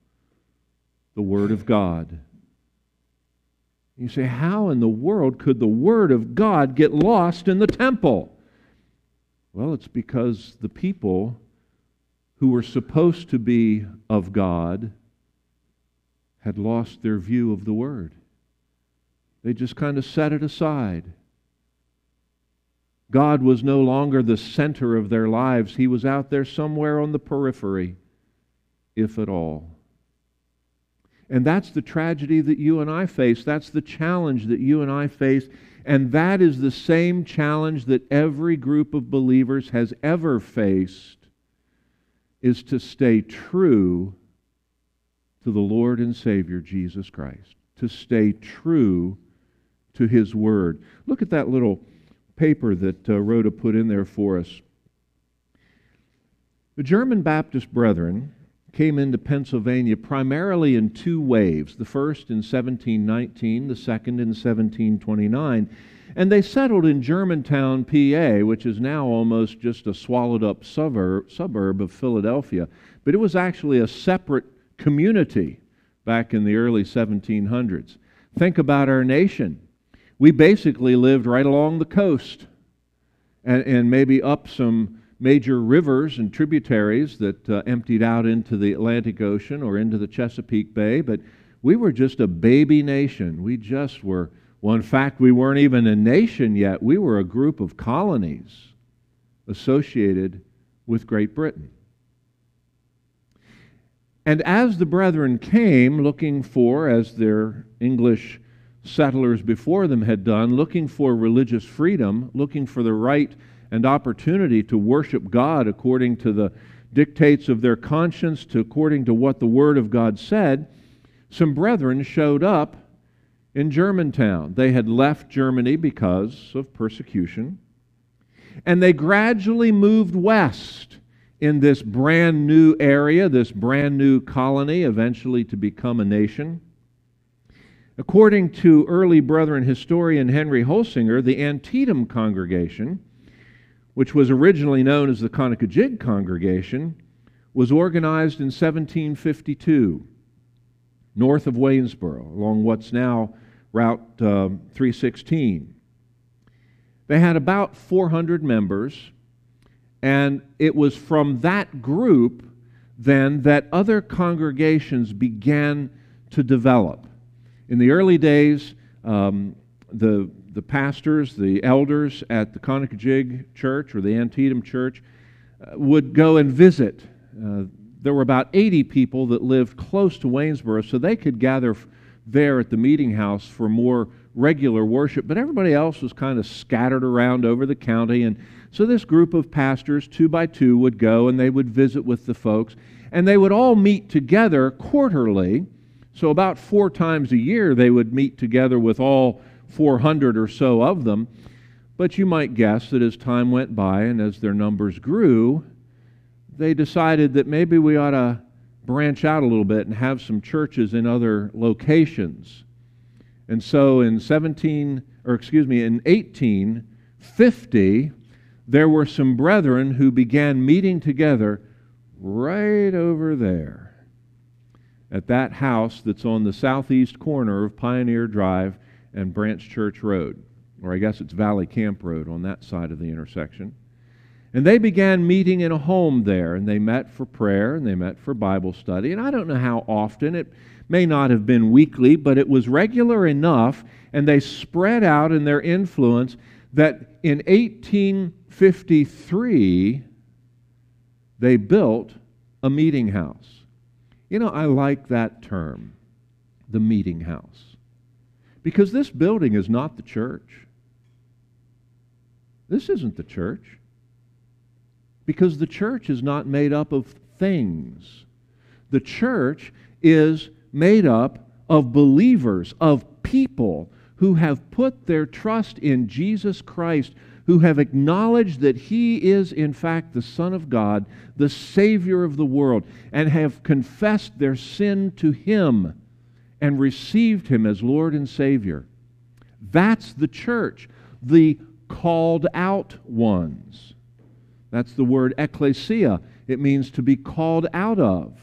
The 1.15 1.23
Word 1.23 1.51
of 1.51 1.65
God. 1.65 2.19
You 3.97 4.11
say, 4.11 4.25
how 4.25 4.69
in 4.69 4.81
the 4.81 4.87
world 4.87 5.39
could 5.39 5.61
the 5.61 5.67
Word 5.67 6.13
of 6.13 6.35
God 6.35 6.75
get 6.75 6.93
lost 6.93 7.49
in 7.49 7.59
the 7.59 7.67
temple? 7.67 8.37
Well, 9.55 9.73
it's 9.73 9.89
because 9.89 10.59
the 10.61 10.69
people 10.69 11.41
who 12.41 12.51
were 12.51 12.63
supposed 12.63 13.31
to 13.31 13.39
be 13.39 13.87
of 14.11 14.31
God 14.31 14.93
had 16.41 16.59
lost 16.59 17.01
their 17.01 17.19
view 17.19 17.55
of 17.55 17.65
the 17.65 17.73
Word. 17.73 18.13
They 19.43 19.55
just 19.55 19.75
kind 19.75 19.97
of 19.97 20.05
set 20.05 20.35
it 20.35 20.43
aside. 20.43 21.15
God 23.11 23.43
was 23.43 23.65
no 23.65 23.81
longer 23.81 24.23
the 24.23 24.37
center 24.37 24.97
of 24.97 25.09
their 25.09 25.29
lives, 25.29 25.77
He 25.77 25.87
was 25.87 26.05
out 26.05 26.31
there 26.31 26.45
somewhere 26.45 27.01
on 27.01 27.13
the 27.13 27.19
periphery, 27.19 27.97
if 28.95 29.19
at 29.19 29.29
all. 29.29 29.79
And 31.31 31.45
that's 31.45 31.71
the 31.71 31.83
tragedy 31.83 32.41
that 32.41 32.59
you 32.59 32.81
and 32.81 32.91
I 32.91 33.07
face. 33.07 33.45
That's 33.45 33.71
the 33.71 33.83
challenge 33.83 34.47
that 34.47 34.61
you 34.61 34.83
and 34.83 34.91
I 34.91 35.09
face. 35.09 35.49
And 35.85 36.13
that 36.13 36.41
is 36.41 36.61
the 36.61 36.71
same 36.71 37.25
challenge 37.25 37.85
that 37.87 38.11
every 38.11 38.57
group 38.57 38.95
of 38.95 39.11
believers 39.11 39.71
has 39.71 39.93
ever 40.03 40.41
faced 40.41 41.19
is 42.41 42.63
to 42.65 42.79
stay 42.79 43.21
true 43.21 44.15
to 45.45 45.53
the 45.53 45.61
Lord 45.61 45.99
and 45.99 46.15
Savior 46.15 46.61
Jesus 46.61 47.11
Christ, 47.11 47.57
to 47.77 47.89
stay 47.89 48.33
true 48.33 49.19
to 49.95 50.07
His 50.07 50.35
Word. 50.35 50.83
Look 51.07 51.23
at 51.23 51.31
that 51.31 51.49
little 51.49 51.81
paper 52.39 52.75
that 52.75 53.09
uh, 53.09 53.19
Rhoda 53.19 53.51
put 53.51 53.75
in 53.75 53.89
there 53.89 54.05
for 54.05 54.39
us. 54.39 54.63
The 56.77 56.83
German 56.83 57.23
Baptist 57.23 57.73
Brethren 57.75 58.33
came 58.73 58.99
into 58.99 59.19
Pennsylvania 59.19 59.97
primarily 59.97 60.77
in 60.77 60.91
two 60.91 61.21
waves 61.21 61.75
the 61.77 61.85
first 61.85 62.31
in 62.31 62.37
1719, 62.37 63.67
the 63.67 63.77
second 63.77 64.21
in 64.21 64.29
1729. 64.29 65.69
And 66.17 66.33
they 66.33 66.43
settled 66.43 66.87
in 66.87 67.03
Germantown, 67.03 67.85
PA, 67.85 68.45
which 68.45 68.65
is 68.65 68.81
now 68.81 69.07
almost 69.07 69.61
just 69.61 69.87
a 69.87 69.95
swallowed 69.95 70.45
up 70.45 70.65
suburb, 70.65 71.31
suburb 71.31 71.83
of 71.83 71.93
Philadelphia. 71.93 72.69
But 73.05 73.15
it 73.15 73.19
was 73.19 73.37
actually 73.37 73.81
a 73.81 73.89
separate 73.89 74.47
community 74.79 75.61
back 76.05 76.33
in 76.33 76.45
the 76.45 76.57
early 76.57 76.85
1700s. 76.85 77.99
Think 78.39 78.59
about 78.59 78.89
our 78.89 79.05
nation. 79.05 79.68
We 80.19 80.31
basically 80.31 80.97
lived 80.97 81.27
right 81.27 81.47
along 81.47 81.79
the 81.79 81.85
coast 81.85 82.47
and, 83.45 83.63
and 83.65 83.91
maybe 83.91 84.23
up 84.23 84.49
some 84.49 85.03
major 85.21 85.61
rivers 85.61 86.19
and 86.19 86.33
tributaries 86.33 87.19
that 87.19 87.49
uh, 87.49 87.63
emptied 87.67 88.03
out 88.03 88.27
into 88.27 88.57
the 88.57 88.73
Atlantic 88.73 89.21
Ocean 89.21 89.63
or 89.63 89.79
into 89.79 89.99
the 89.99 90.07
Chesapeake 90.07 90.75
Bay, 90.75 91.01
but 91.01 91.21
we 91.63 91.77
were 91.77 91.93
just 91.93 92.21
a 92.21 92.27
baby 92.27 92.83
nation. 92.83 93.43
We 93.43 93.57
just 93.57 94.05
were 94.05 94.31
well, 94.61 94.75
in 94.75 94.83
fact, 94.83 95.21
we 95.21 95.31
weren't 95.31 95.61
even 95.61 95.87
a 95.87 95.95
nation 95.95 96.57
yet. 96.57 96.83
We 96.83 96.99
were 96.99 97.19
a 97.19 97.25
group 97.25 97.61
of 97.61 97.77
colonies 97.77 98.73
associated 99.47 100.43
with 100.87 101.07
Great 101.07 101.35
Britain. 101.35 101.71
And 104.27 104.43
as 104.43 104.79
the 104.79 104.87
brethren 104.87 105.39
came 105.39 106.03
looking 106.03 106.43
for, 106.43 106.89
as 106.89 107.15
their 107.15 107.67
English 107.81 108.41
settlers 108.89 109.43
before 109.43 109.87
them 109.87 110.03
had 110.03 110.25
done, 110.25 110.55
looking 110.55 110.89
for 110.89 111.15
religious 111.15 111.65
freedom, 111.65 112.31
looking 112.35 112.67
for 112.67 112.83
the 112.83 112.93
right 112.93 113.35
and 113.71 113.85
opportunity 113.85 114.63
to 114.65 114.79
worship 114.79 115.31
God 115.31 115.69
according 115.69 116.17
to 116.19 116.33
the 116.33 116.53
dictates 116.93 117.49
of 117.49 117.61
their 117.61 117.77
conscience, 117.77 118.45
to 118.47 118.61
according 118.61 119.05
to 119.05 119.15
what 119.15 119.41
the 119.41 119.47
Word 119.47 119.77
of 119.77 119.91
God 119.91 120.19
said, 120.19 120.69
some 121.31 121.55
brethren 121.55 122.03
showed 122.03 122.43
up 122.43 122.77
in 123.55 123.71
Germantown. 123.71 124.55
They 124.55 124.73
had 124.73 124.89
left 124.89 125.29
Germany 125.29 125.77
because 125.77 126.53
of 126.55 126.73
persecution, 126.73 127.59
and 128.65 128.83
they 128.83 128.93
gradually 128.93 129.71
moved 129.71 130.15
west 130.15 130.97
in 131.41 131.61
this 131.61 131.83
brand 131.83 132.47
new 132.47 132.75
area, 132.81 133.29
this 133.29 133.53
brand 133.53 133.99
new 133.99 134.21
colony, 134.21 134.83
eventually 134.83 135.45
to 135.45 135.57
become 135.57 136.01
a 136.01 136.05
nation. 136.05 136.61
According 137.99 138.51
to 138.53 138.85
early 138.87 139.19
Brethren 139.19 139.65
historian 139.65 140.29
Henry 140.29 140.65
Holsinger, 140.65 141.23
the 141.23 141.43
Antietam 141.43 142.07
congregation, 142.07 143.03
which 143.95 144.15
was 144.15 144.31
originally 144.31 144.85
known 144.85 145.11
as 145.11 145.19
the 145.19 145.29
Conococheague 145.29 145.99
congregation, 145.99 146.95
was 147.53 147.73
organized 147.73 148.39
in 148.39 148.47
1752 148.47 150.07
north 151.17 151.49
of 151.49 151.55
Waynesboro 151.55 152.23
along 152.23 152.63
what's 152.63 152.93
now 152.93 153.35
Route 153.73 154.01
uh, 154.21 154.49
316. 154.75 155.75
They 157.09 157.19
had 157.19 157.35
about 157.35 157.77
400 157.77 158.45
members, 158.45 159.11
and 160.03 160.43
it 160.61 160.77
was 160.77 160.97
from 160.97 161.41
that 161.41 161.83
group 161.83 162.49
then 162.97 163.43
that 163.43 163.67
other 163.73 164.01
congregations 164.01 165.13
began 165.13 165.91
to 166.31 166.45
develop. 166.45 167.08
In 167.69 167.79
the 167.79 167.91
early 167.91 168.19
days, 168.19 168.75
um, 169.05 169.55
the, 169.93 170.31
the 170.53 170.63
pastors, 170.63 171.37
the 171.37 171.63
elders 171.63 172.25
at 172.31 172.53
the 172.53 172.59
Conococheague 172.59 173.55
Church 173.55 173.95
or 173.95 174.01
the 174.01 174.15
Antietam 174.15 174.63
Church 174.63 175.03
uh, 175.61 175.79
would 175.79 176.13
go 176.13 176.37
and 176.39 176.51
visit. 176.51 177.03
Uh, 177.37 177.65
there 178.01 178.15
were 178.15 178.23
about 178.23 178.49
80 178.53 178.85
people 178.85 179.27
that 179.29 179.43
lived 179.43 179.77
close 179.77 180.19
to 180.19 180.29
Waynesboro, 180.29 180.83
so 180.83 180.99
they 180.99 181.17
could 181.17 181.39
gather 181.39 181.77
there 182.27 182.61
at 182.61 182.71
the 182.71 182.77
meeting 182.77 183.13
house 183.13 183.47
for 183.47 183.69
more 183.69 184.09
regular 184.35 184.85
worship, 184.85 185.27
but 185.27 185.37
everybody 185.37 185.73
else 185.73 186.01
was 186.01 186.13
kind 186.13 186.39
of 186.39 186.47
scattered 186.47 187.03
around 187.03 187.45
over 187.45 187.67
the 187.67 187.75
county. 187.75 188.23
And 188.23 188.39
so 188.71 188.87
this 188.87 189.05
group 189.05 189.35
of 189.35 189.51
pastors, 189.51 190.07
two 190.07 190.29
by 190.29 190.47
two, 190.47 190.79
would 190.79 190.99
go 190.99 191.29
and 191.29 191.41
they 191.41 191.51
would 191.51 191.69
visit 191.69 192.05
with 192.05 192.27
the 192.27 192.35
folks. 192.35 192.77
And 193.11 193.27
they 193.27 193.37
would 193.37 193.53
all 193.53 193.75
meet 193.75 194.09
together 194.09 194.71
quarterly. 194.71 195.67
So 196.19 196.31
about 196.31 196.59
four 196.59 196.91
times 196.91 197.31
a 197.31 197.37
year, 197.37 197.77
they 197.77 197.91
would 197.91 198.13
meet 198.13 198.39
together 198.39 198.81
with 198.81 198.99
all 198.99 199.41
400 199.69 200.37
or 200.37 200.49
so 200.49 200.83
of 200.83 201.05
them. 201.05 201.29
But 201.97 202.19
you 202.19 202.27
might 202.27 202.55
guess 202.55 202.91
that 202.91 203.03
as 203.03 203.17
time 203.17 203.53
went 203.53 203.77
by 203.77 204.03
and 204.03 204.21
as 204.21 204.41
their 204.41 204.53
numbers 204.53 204.99
grew, 204.99 205.65
they 206.57 206.75
decided 206.75 207.35
that 207.35 207.47
maybe 207.47 207.79
we 207.79 207.97
ought 207.97 208.11
to 208.11 208.43
branch 208.85 209.25
out 209.25 209.45
a 209.45 209.47
little 209.47 209.65
bit 209.65 209.87
and 209.87 209.95
have 209.95 210.21
some 210.21 210.41
churches 210.41 210.93
in 210.93 211.07
other 211.07 211.53
locations. 211.55 212.65
And 213.47 213.63
so 213.63 214.01
in 214.01 214.19
17, 214.19 215.01
or 215.25 215.35
excuse 215.35 215.69
me, 215.69 215.85
in 215.85 216.03
1850, 216.05 218.11
there 218.67 218.89
were 218.89 219.07
some 219.07 219.37
brethren 219.37 219.95
who 219.95 220.11
began 220.11 220.67
meeting 220.67 220.99
together 220.99 221.63
right 222.19 222.93
over 222.93 223.37
there 223.37 223.88
at 225.11 225.27
that 225.29 225.53
house 225.53 226.03
that's 226.05 226.25
on 226.25 226.45
the 226.45 226.53
southeast 226.53 227.19
corner 227.19 227.65
of 227.65 227.77
Pioneer 227.77 228.27
Drive 228.27 228.79
and 229.15 229.33
Branch 229.33 229.69
Church 229.69 230.03
Road. 230.03 230.43
Or 230.83 230.93
I 230.93 230.99
guess 230.99 231.21
it's 231.21 231.33
Valley 231.33 231.67
Camp 231.67 232.03
Road 232.03 232.29
on 232.29 232.43
that 232.43 232.63
side 232.63 232.93
of 232.93 232.99
the 232.99 233.09
intersection. 233.09 233.75
And 234.55 234.67
they 234.67 234.79
began 234.79 235.27
meeting 235.27 235.61
in 235.61 235.73
a 235.73 235.79
home 235.79 236.25
there, 236.25 236.55
and 236.55 236.67
they 236.67 236.79
met 236.79 237.11
for 237.11 237.27
prayer 237.27 237.75
and 237.75 237.87
they 237.87 237.95
met 237.95 238.19
for 238.19 238.33
Bible 238.33 238.73
study. 238.73 239.13
And 239.13 239.21
I 239.21 239.31
don't 239.31 239.47
know 239.47 239.59
how 239.59 239.85
often, 239.87 240.35
it 240.35 240.51
may 240.89 241.05
not 241.05 241.31
have 241.31 241.45
been 241.45 241.71
weekly, 241.71 242.17
but 242.17 242.39
it 242.39 242.49
was 242.49 242.67
regular 242.69 243.27
enough, 243.27 243.85
and 244.13 244.27
they 244.27 244.41
spread 244.41 245.05
out 245.05 245.33
in 245.33 245.45
their 245.45 245.61
influence 245.61 246.39
that 246.73 247.19
in 247.23 247.43
1853 247.47 250.03
they 251.39 251.57
built 251.57 252.13
a 252.63 252.71
meeting 252.71 253.09
house. 253.09 253.58
You 254.29 254.39
know, 254.39 254.49
I 254.49 254.67
like 254.67 255.09
that 255.09 255.43
term, 255.43 255.95
the 256.69 256.81
meeting 256.81 257.21
house, 257.21 257.77
Because 258.63 258.93
this 258.93 259.11
building 259.11 259.55
is 259.55 259.69
not 259.69 259.97
the 259.97 260.03
church. 260.03 260.67
This 262.69 262.89
isn't 262.91 263.17
the 263.17 263.23
church. 263.23 263.79
Because 265.25 265.59
the 265.59 265.67
church 265.67 266.11
is 266.11 266.23
not 266.23 266.47
made 266.47 266.73
up 266.73 266.93
of 266.93 267.15
things. 267.39 268.25
The 268.91 269.01
church 269.01 269.73
is 270.03 270.51
made 270.73 271.07
up 271.07 271.49
of 271.69 271.93
believers, 271.93 272.75
of 272.81 273.05
people 273.23 273.91
who 274.17 274.35
have 274.35 274.71
put 274.71 275.07
their 275.07 275.27
trust 275.27 275.79
in 275.79 276.09
Jesus 276.09 276.61
Christ, 276.61 277.15
who 277.49 277.61
have 277.61 277.79
acknowledged 277.79 278.61
that 278.61 278.77
He 278.77 279.17
is, 279.31 279.55
in 279.55 279.73
fact, 279.73 280.13
the 280.13 280.21
Son 280.21 280.53
of 280.53 280.69
God, 280.69 281.07
the 281.39 281.49
Savior 281.49 282.23
of 282.23 282.37
the 282.37 282.45
world, 282.45 282.85
and 283.11 283.27
have 283.27 283.63
confessed 283.63 284.39
their 284.39 284.55
sin 284.55 285.13
to 285.17 285.31
Him 285.31 285.99
and 286.61 286.79
received 286.79 287.49
Him 287.49 287.65
as 287.65 287.83
Lord 287.83 288.13
and 288.13 288.29
Savior. 288.29 288.85
That's 289.73 290.13
the 290.13 290.29
church, 290.29 290.91
the 291.23 291.59
called 291.89 292.47
out 292.53 292.97
ones. 293.07 293.95
That's 294.71 294.93
the 294.93 295.05
word 295.05 295.33
ecclesia. 295.39 296.21
It 296.49 296.61
means 296.61 296.91
to 296.91 297.03
be 297.03 297.17
called 297.17 297.67
out 297.73 297.99
of. 297.99 298.35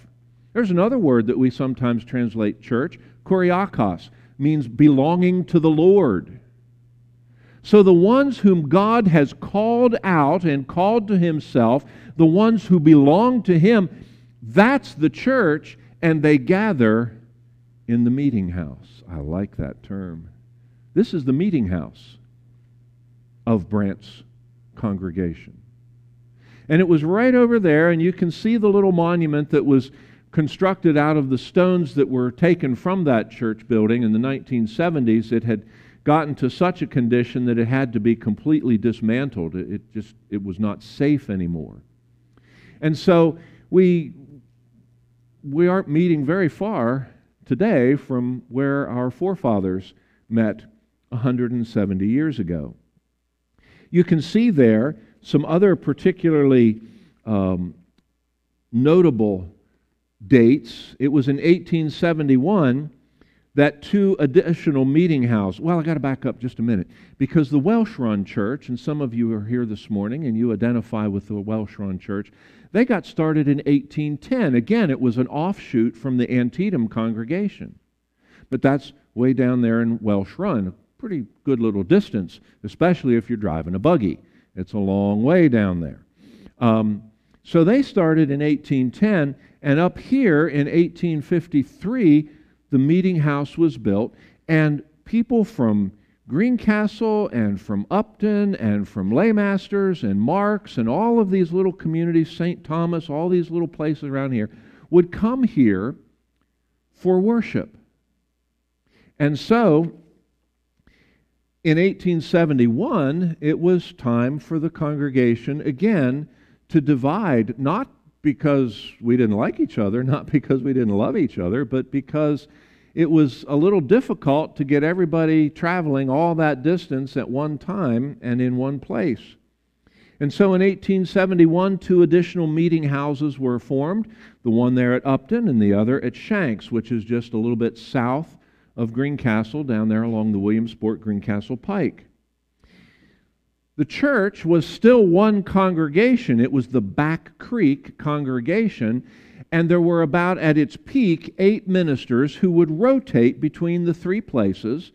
There's 0.53 0.71
another 0.71 0.97
word 0.97 1.27
that 1.27 1.37
we 1.37 1.51
sometimes 1.51 2.03
translate 2.03 2.59
church, 2.59 2.97
kuriakos, 3.23 4.09
means 4.39 4.67
belonging 4.67 5.45
to 5.45 5.59
the 5.59 5.69
Lord. 5.69 6.39
So 7.65 7.81
the 7.81 7.95
ones 7.95 8.37
whom 8.37 8.69
God 8.69 9.07
has 9.07 9.33
called 9.33 9.95
out 10.03 10.43
and 10.43 10.67
called 10.67 11.07
to 11.07 11.17
himself, 11.17 11.83
the 12.15 12.23
ones 12.23 12.67
who 12.67 12.79
belong 12.79 13.41
to 13.41 13.57
him, 13.57 14.05
that's 14.43 14.93
the 14.93 15.09
church, 15.09 15.75
and 15.99 16.21
they 16.21 16.37
gather 16.37 17.19
in 17.87 18.03
the 18.03 18.11
meeting 18.11 18.49
house. 18.49 19.01
I 19.09 19.17
like 19.17 19.57
that 19.57 19.81
term. 19.81 20.29
This 20.93 21.11
is 21.11 21.25
the 21.25 21.33
meeting 21.33 21.69
house 21.69 22.19
of 23.47 23.67
Brandt's 23.67 24.21
congregation. 24.75 25.59
And 26.69 26.79
it 26.79 26.87
was 26.87 27.03
right 27.03 27.33
over 27.33 27.59
there, 27.59 27.89
and 27.89 27.99
you 27.99 28.13
can 28.13 28.29
see 28.29 28.57
the 28.57 28.69
little 28.69 28.91
monument 28.91 29.49
that 29.49 29.65
was 29.65 29.89
constructed 30.31 30.97
out 30.97 31.17
of 31.17 31.29
the 31.31 31.37
stones 31.39 31.95
that 31.95 32.09
were 32.09 32.29
taken 32.29 32.75
from 32.75 33.05
that 33.05 33.31
church 33.31 33.67
building 33.67 34.03
in 34.03 34.13
the 34.13 34.19
1970s. 34.19 35.31
It 35.31 35.45
had 35.45 35.65
gotten 36.05 36.35
to 36.35 36.49
such 36.49 36.83
a 36.83 36.87
condition 36.87 37.45
that 37.45 37.57
it 37.57 37.67
had 37.67 37.91
to 37.91 37.99
be 37.99 38.15
completely 38.15 38.77
dismantled. 38.77 39.55
It, 39.55 39.71
it 39.71 39.93
just 39.93 40.15
it 40.29 40.41
was 40.41 40.59
not 40.59 40.81
safe 40.81 41.29
anymore. 41.29 41.81
And 42.79 42.97
so 42.97 43.37
we 43.69 44.13
we 45.43 45.67
aren't 45.67 45.89
meeting 45.89 46.25
very 46.25 46.47
far 46.47 47.09
today 47.45 47.95
from 47.95 48.43
where 48.49 48.87
our 48.87 49.11
forefathers 49.11 49.93
met 50.29 50.63
170 51.09 52.07
years 52.07 52.39
ago. 52.39 52.75
You 53.89 54.03
can 54.03 54.21
see 54.21 54.51
there 54.51 54.95
some 55.21 55.43
other 55.45 55.75
particularly 55.75 56.81
um, 57.25 57.73
notable 58.71 59.49
dates. 60.27 60.95
It 60.99 61.07
was 61.07 61.27
in 61.27 61.37
1871 61.37 62.91
that 63.55 63.81
two 63.81 64.17
additional 64.19 64.83
meeting 64.83 65.23
houses. 65.23 65.61
Well, 65.61 65.79
I 65.79 65.83
got 65.83 65.95
to 65.95 65.99
back 65.99 66.25
up 66.25 66.39
just 66.39 66.59
a 66.59 66.61
minute 66.61 66.89
because 67.17 67.49
the 67.49 67.59
Welsh 67.59 67.97
Run 67.97 68.25
Church, 68.25 68.67
and 68.67 68.77
some 68.79 69.01
of 69.01 69.13
you 69.13 69.33
are 69.33 69.45
here 69.45 69.65
this 69.65 69.89
morning 69.89 70.25
and 70.25 70.37
you 70.37 70.51
identify 70.51 71.07
with 71.07 71.27
the 71.27 71.35
Welsh 71.35 71.79
Run 71.79 71.97
Church, 71.97 72.31
they 72.73 72.83
got 72.83 73.05
started 73.05 73.47
in 73.47 73.59
1810. 73.59 74.55
Again, 74.55 74.91
it 74.91 74.99
was 74.99 75.17
an 75.17 75.27
offshoot 75.27 75.95
from 75.95 76.17
the 76.17 76.29
Antietam 76.29 76.89
congregation. 76.89 77.79
But 78.49 78.61
that's 78.61 78.91
way 79.13 79.31
down 79.31 79.61
there 79.61 79.81
in 79.81 79.99
Welsh 79.99 80.37
Run, 80.37 80.67
a 80.67 80.73
pretty 80.99 81.25
good 81.45 81.61
little 81.61 81.83
distance, 81.83 82.41
especially 82.63 83.15
if 83.15 83.29
you're 83.29 83.37
driving 83.37 83.75
a 83.75 83.79
buggy. 83.79 84.19
It's 84.55 84.73
a 84.73 84.77
long 84.77 85.23
way 85.23 85.47
down 85.47 85.79
there. 85.79 86.05
Um, 86.59 87.03
so 87.43 87.63
they 87.63 87.81
started 87.83 88.31
in 88.31 88.41
1810, 88.41 89.35
and 89.61 89.79
up 89.79 89.97
here 89.97 90.47
in 90.47 90.65
1853, 90.65 92.29
the 92.75 92.79
meeting 92.79 93.15
house 93.15 93.57
was 93.57 93.77
built, 93.77 94.13
and 94.49 94.83
people 95.05 95.45
from 95.45 95.93
Greencastle 96.27 97.29
and 97.29 97.61
from 97.61 97.87
Upton 97.89 98.53
and 98.55 98.85
from 98.85 99.11
Lemasters 99.11 100.03
and 100.03 100.19
Marks 100.19 100.77
and 100.77 100.89
all 100.89 101.21
of 101.21 101.31
these 101.31 101.53
little 101.53 101.71
communities, 101.71 102.29
St. 102.29 102.65
Thomas, 102.65 103.09
all 103.09 103.29
these 103.29 103.49
little 103.49 103.69
places 103.69 104.03
around 104.03 104.33
here, 104.33 104.49
would 104.89 105.09
come 105.09 105.43
here 105.43 105.95
for 106.91 107.21
worship. 107.21 107.77
And 109.19 109.39
so, 109.39 109.93
in 111.63 111.77
1871, 111.77 113.37
it 113.39 113.57
was 113.57 113.93
time 113.93 114.37
for 114.37 114.59
the 114.59 114.69
congregation 114.69 115.61
again 115.61 116.27
to 116.67 116.81
divide, 116.81 117.57
not 117.57 117.89
because 118.21 118.91
we 118.99 119.15
didn't 119.15 119.37
like 119.37 119.61
each 119.61 119.77
other, 119.77 120.03
not 120.03 120.29
because 120.29 120.61
we 120.61 120.73
didn't 120.73 120.97
love 120.97 121.15
each 121.15 121.37
other, 121.37 121.63
but 121.63 121.89
because 121.89 122.49
it 122.95 123.11
was 123.11 123.43
a 123.49 123.55
little 123.55 123.81
difficult 123.81 124.55
to 124.55 124.63
get 124.63 124.81
everybody 124.81 125.49
traveling 125.49 126.09
all 126.09 126.33
that 126.35 126.63
distance 126.63 127.17
at 127.17 127.29
one 127.29 127.57
time 127.57 128.17
and 128.21 128.41
in 128.41 128.55
one 128.55 128.79
place. 128.79 129.35
And 130.21 130.31
so 130.31 130.53
in 130.53 130.61
1871, 130.61 131.77
two 131.79 132.01
additional 132.01 132.47
meeting 132.47 132.83
houses 132.83 133.37
were 133.37 133.59
formed 133.59 134.07
the 134.43 134.49
one 134.49 134.75
there 134.75 134.93
at 134.93 135.05
Upton 135.05 135.49
and 135.49 135.61
the 135.61 135.73
other 135.73 136.01
at 136.05 136.15
Shanks, 136.15 136.71
which 136.71 136.89
is 136.89 137.03
just 137.03 137.33
a 137.33 137.37
little 137.37 137.57
bit 137.57 137.77
south 137.77 138.37
of 138.77 138.93
Greencastle, 138.93 139.65
down 139.65 139.89
there 139.89 140.03
along 140.03 140.31
the 140.31 140.39
Williamsport 140.39 141.01
Greencastle 141.01 141.57
Pike. 141.57 142.05
The 143.75 143.83
church 143.83 144.45
was 144.45 144.65
still 144.65 145.05
one 145.05 145.43
congregation. 145.43 146.39
It 146.39 146.51
was 146.51 146.67
the 146.69 146.79
Back 146.79 147.37
Creek 147.39 147.97
congregation, 147.97 149.05
and 149.55 149.69
there 149.69 149.79
were 149.79 150.01
about 150.01 150.37
at 150.37 150.57
its 150.57 150.75
peak 150.75 151.33
eight 151.37 151.65
ministers 151.65 152.35
who 152.35 152.51
would 152.51 152.77
rotate 152.77 153.39
between 153.39 153.85
the 153.85 153.93
three 153.93 154.19
places 154.19 154.91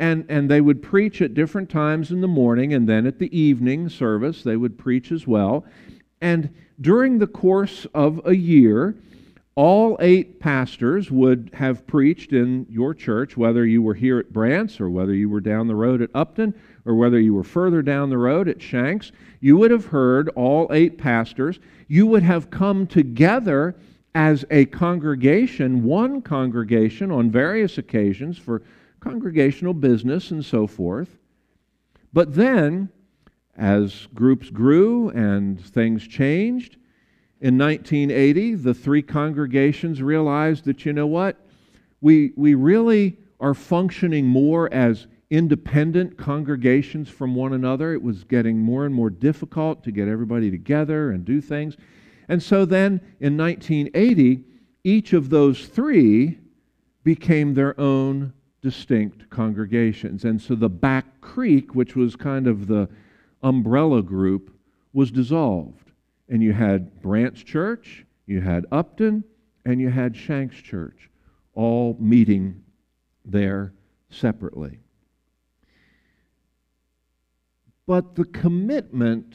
and, 0.00 0.26
and 0.28 0.50
they 0.50 0.60
would 0.60 0.82
preach 0.82 1.22
at 1.22 1.32
different 1.32 1.70
times 1.70 2.10
in 2.10 2.20
the 2.20 2.26
morning 2.26 2.74
and 2.74 2.88
then 2.88 3.06
at 3.06 3.20
the 3.20 3.38
evening 3.38 3.88
service 3.88 4.42
they 4.42 4.56
would 4.56 4.76
preach 4.76 5.12
as 5.12 5.28
well. 5.28 5.64
And 6.20 6.52
during 6.80 7.20
the 7.20 7.28
course 7.28 7.86
of 7.94 8.20
a 8.24 8.34
year 8.34 8.96
all 9.54 9.96
eight 10.00 10.40
pastors 10.40 11.12
would 11.12 11.48
have 11.54 11.86
preached 11.86 12.32
in 12.32 12.66
your 12.68 12.92
church 12.94 13.36
whether 13.36 13.64
you 13.64 13.80
were 13.80 13.94
here 13.94 14.18
at 14.18 14.32
brandt's 14.32 14.80
or 14.80 14.90
whether 14.90 15.14
you 15.14 15.28
were 15.28 15.40
down 15.40 15.68
the 15.68 15.76
road 15.76 16.02
at 16.02 16.10
upton 16.16 16.52
or 16.84 16.96
whether 16.96 17.20
you 17.20 17.32
were 17.32 17.44
further 17.44 17.80
down 17.80 18.10
the 18.10 18.18
road 18.18 18.48
at 18.48 18.60
shanks. 18.60 19.12
You 19.38 19.56
would 19.58 19.70
have 19.70 19.86
heard 19.86 20.30
all 20.30 20.66
eight 20.72 20.98
pastors. 20.98 21.60
You 21.86 22.08
would 22.08 22.24
have 22.24 22.50
come 22.50 22.88
together 22.88 23.76
as 24.14 24.44
a 24.50 24.66
congregation, 24.66 25.84
one 25.84 26.20
congregation 26.22 27.10
on 27.10 27.30
various 27.30 27.78
occasions 27.78 28.36
for 28.36 28.62
congregational 28.98 29.74
business 29.74 30.30
and 30.30 30.44
so 30.44 30.66
forth. 30.66 31.18
But 32.12 32.34
then, 32.34 32.88
as 33.56 34.08
groups 34.14 34.50
grew 34.50 35.10
and 35.10 35.60
things 35.60 36.06
changed, 36.06 36.76
in 37.40 37.56
1980, 37.56 38.56
the 38.56 38.74
three 38.74 39.00
congregations 39.00 40.02
realized 40.02 40.64
that, 40.66 40.84
you 40.84 40.92
know 40.92 41.06
what, 41.06 41.36
we, 42.02 42.32
we 42.36 42.54
really 42.54 43.16
are 43.40 43.54
functioning 43.54 44.26
more 44.26 44.72
as 44.72 45.06
independent 45.30 46.18
congregations 46.18 47.08
from 47.08 47.34
one 47.34 47.54
another. 47.54 47.94
It 47.94 48.02
was 48.02 48.24
getting 48.24 48.58
more 48.58 48.84
and 48.84 48.94
more 48.94 49.08
difficult 49.08 49.82
to 49.84 49.92
get 49.92 50.08
everybody 50.08 50.50
together 50.50 51.12
and 51.12 51.24
do 51.24 51.40
things. 51.40 51.76
And 52.30 52.40
so 52.40 52.64
then 52.64 53.00
in 53.18 53.36
1980, 53.36 54.44
each 54.84 55.12
of 55.12 55.30
those 55.30 55.66
three 55.66 56.38
became 57.02 57.54
their 57.54 57.78
own 57.78 58.32
distinct 58.62 59.28
congregations. 59.30 60.24
And 60.24 60.40
so 60.40 60.54
the 60.54 60.68
Back 60.68 61.20
Creek, 61.20 61.74
which 61.74 61.96
was 61.96 62.14
kind 62.14 62.46
of 62.46 62.68
the 62.68 62.88
umbrella 63.42 64.00
group, 64.00 64.56
was 64.92 65.10
dissolved. 65.10 65.90
And 66.28 66.40
you 66.40 66.52
had 66.52 67.02
Brandts 67.02 67.42
Church, 67.42 68.06
you 68.26 68.40
had 68.40 68.64
Upton, 68.70 69.24
and 69.64 69.80
you 69.80 69.90
had 69.90 70.16
Shanks 70.16 70.54
Church, 70.54 71.10
all 71.54 71.96
meeting 71.98 72.62
there 73.24 73.72
separately. 74.08 74.78
But 77.88 78.14
the 78.14 78.24
commitment 78.24 79.34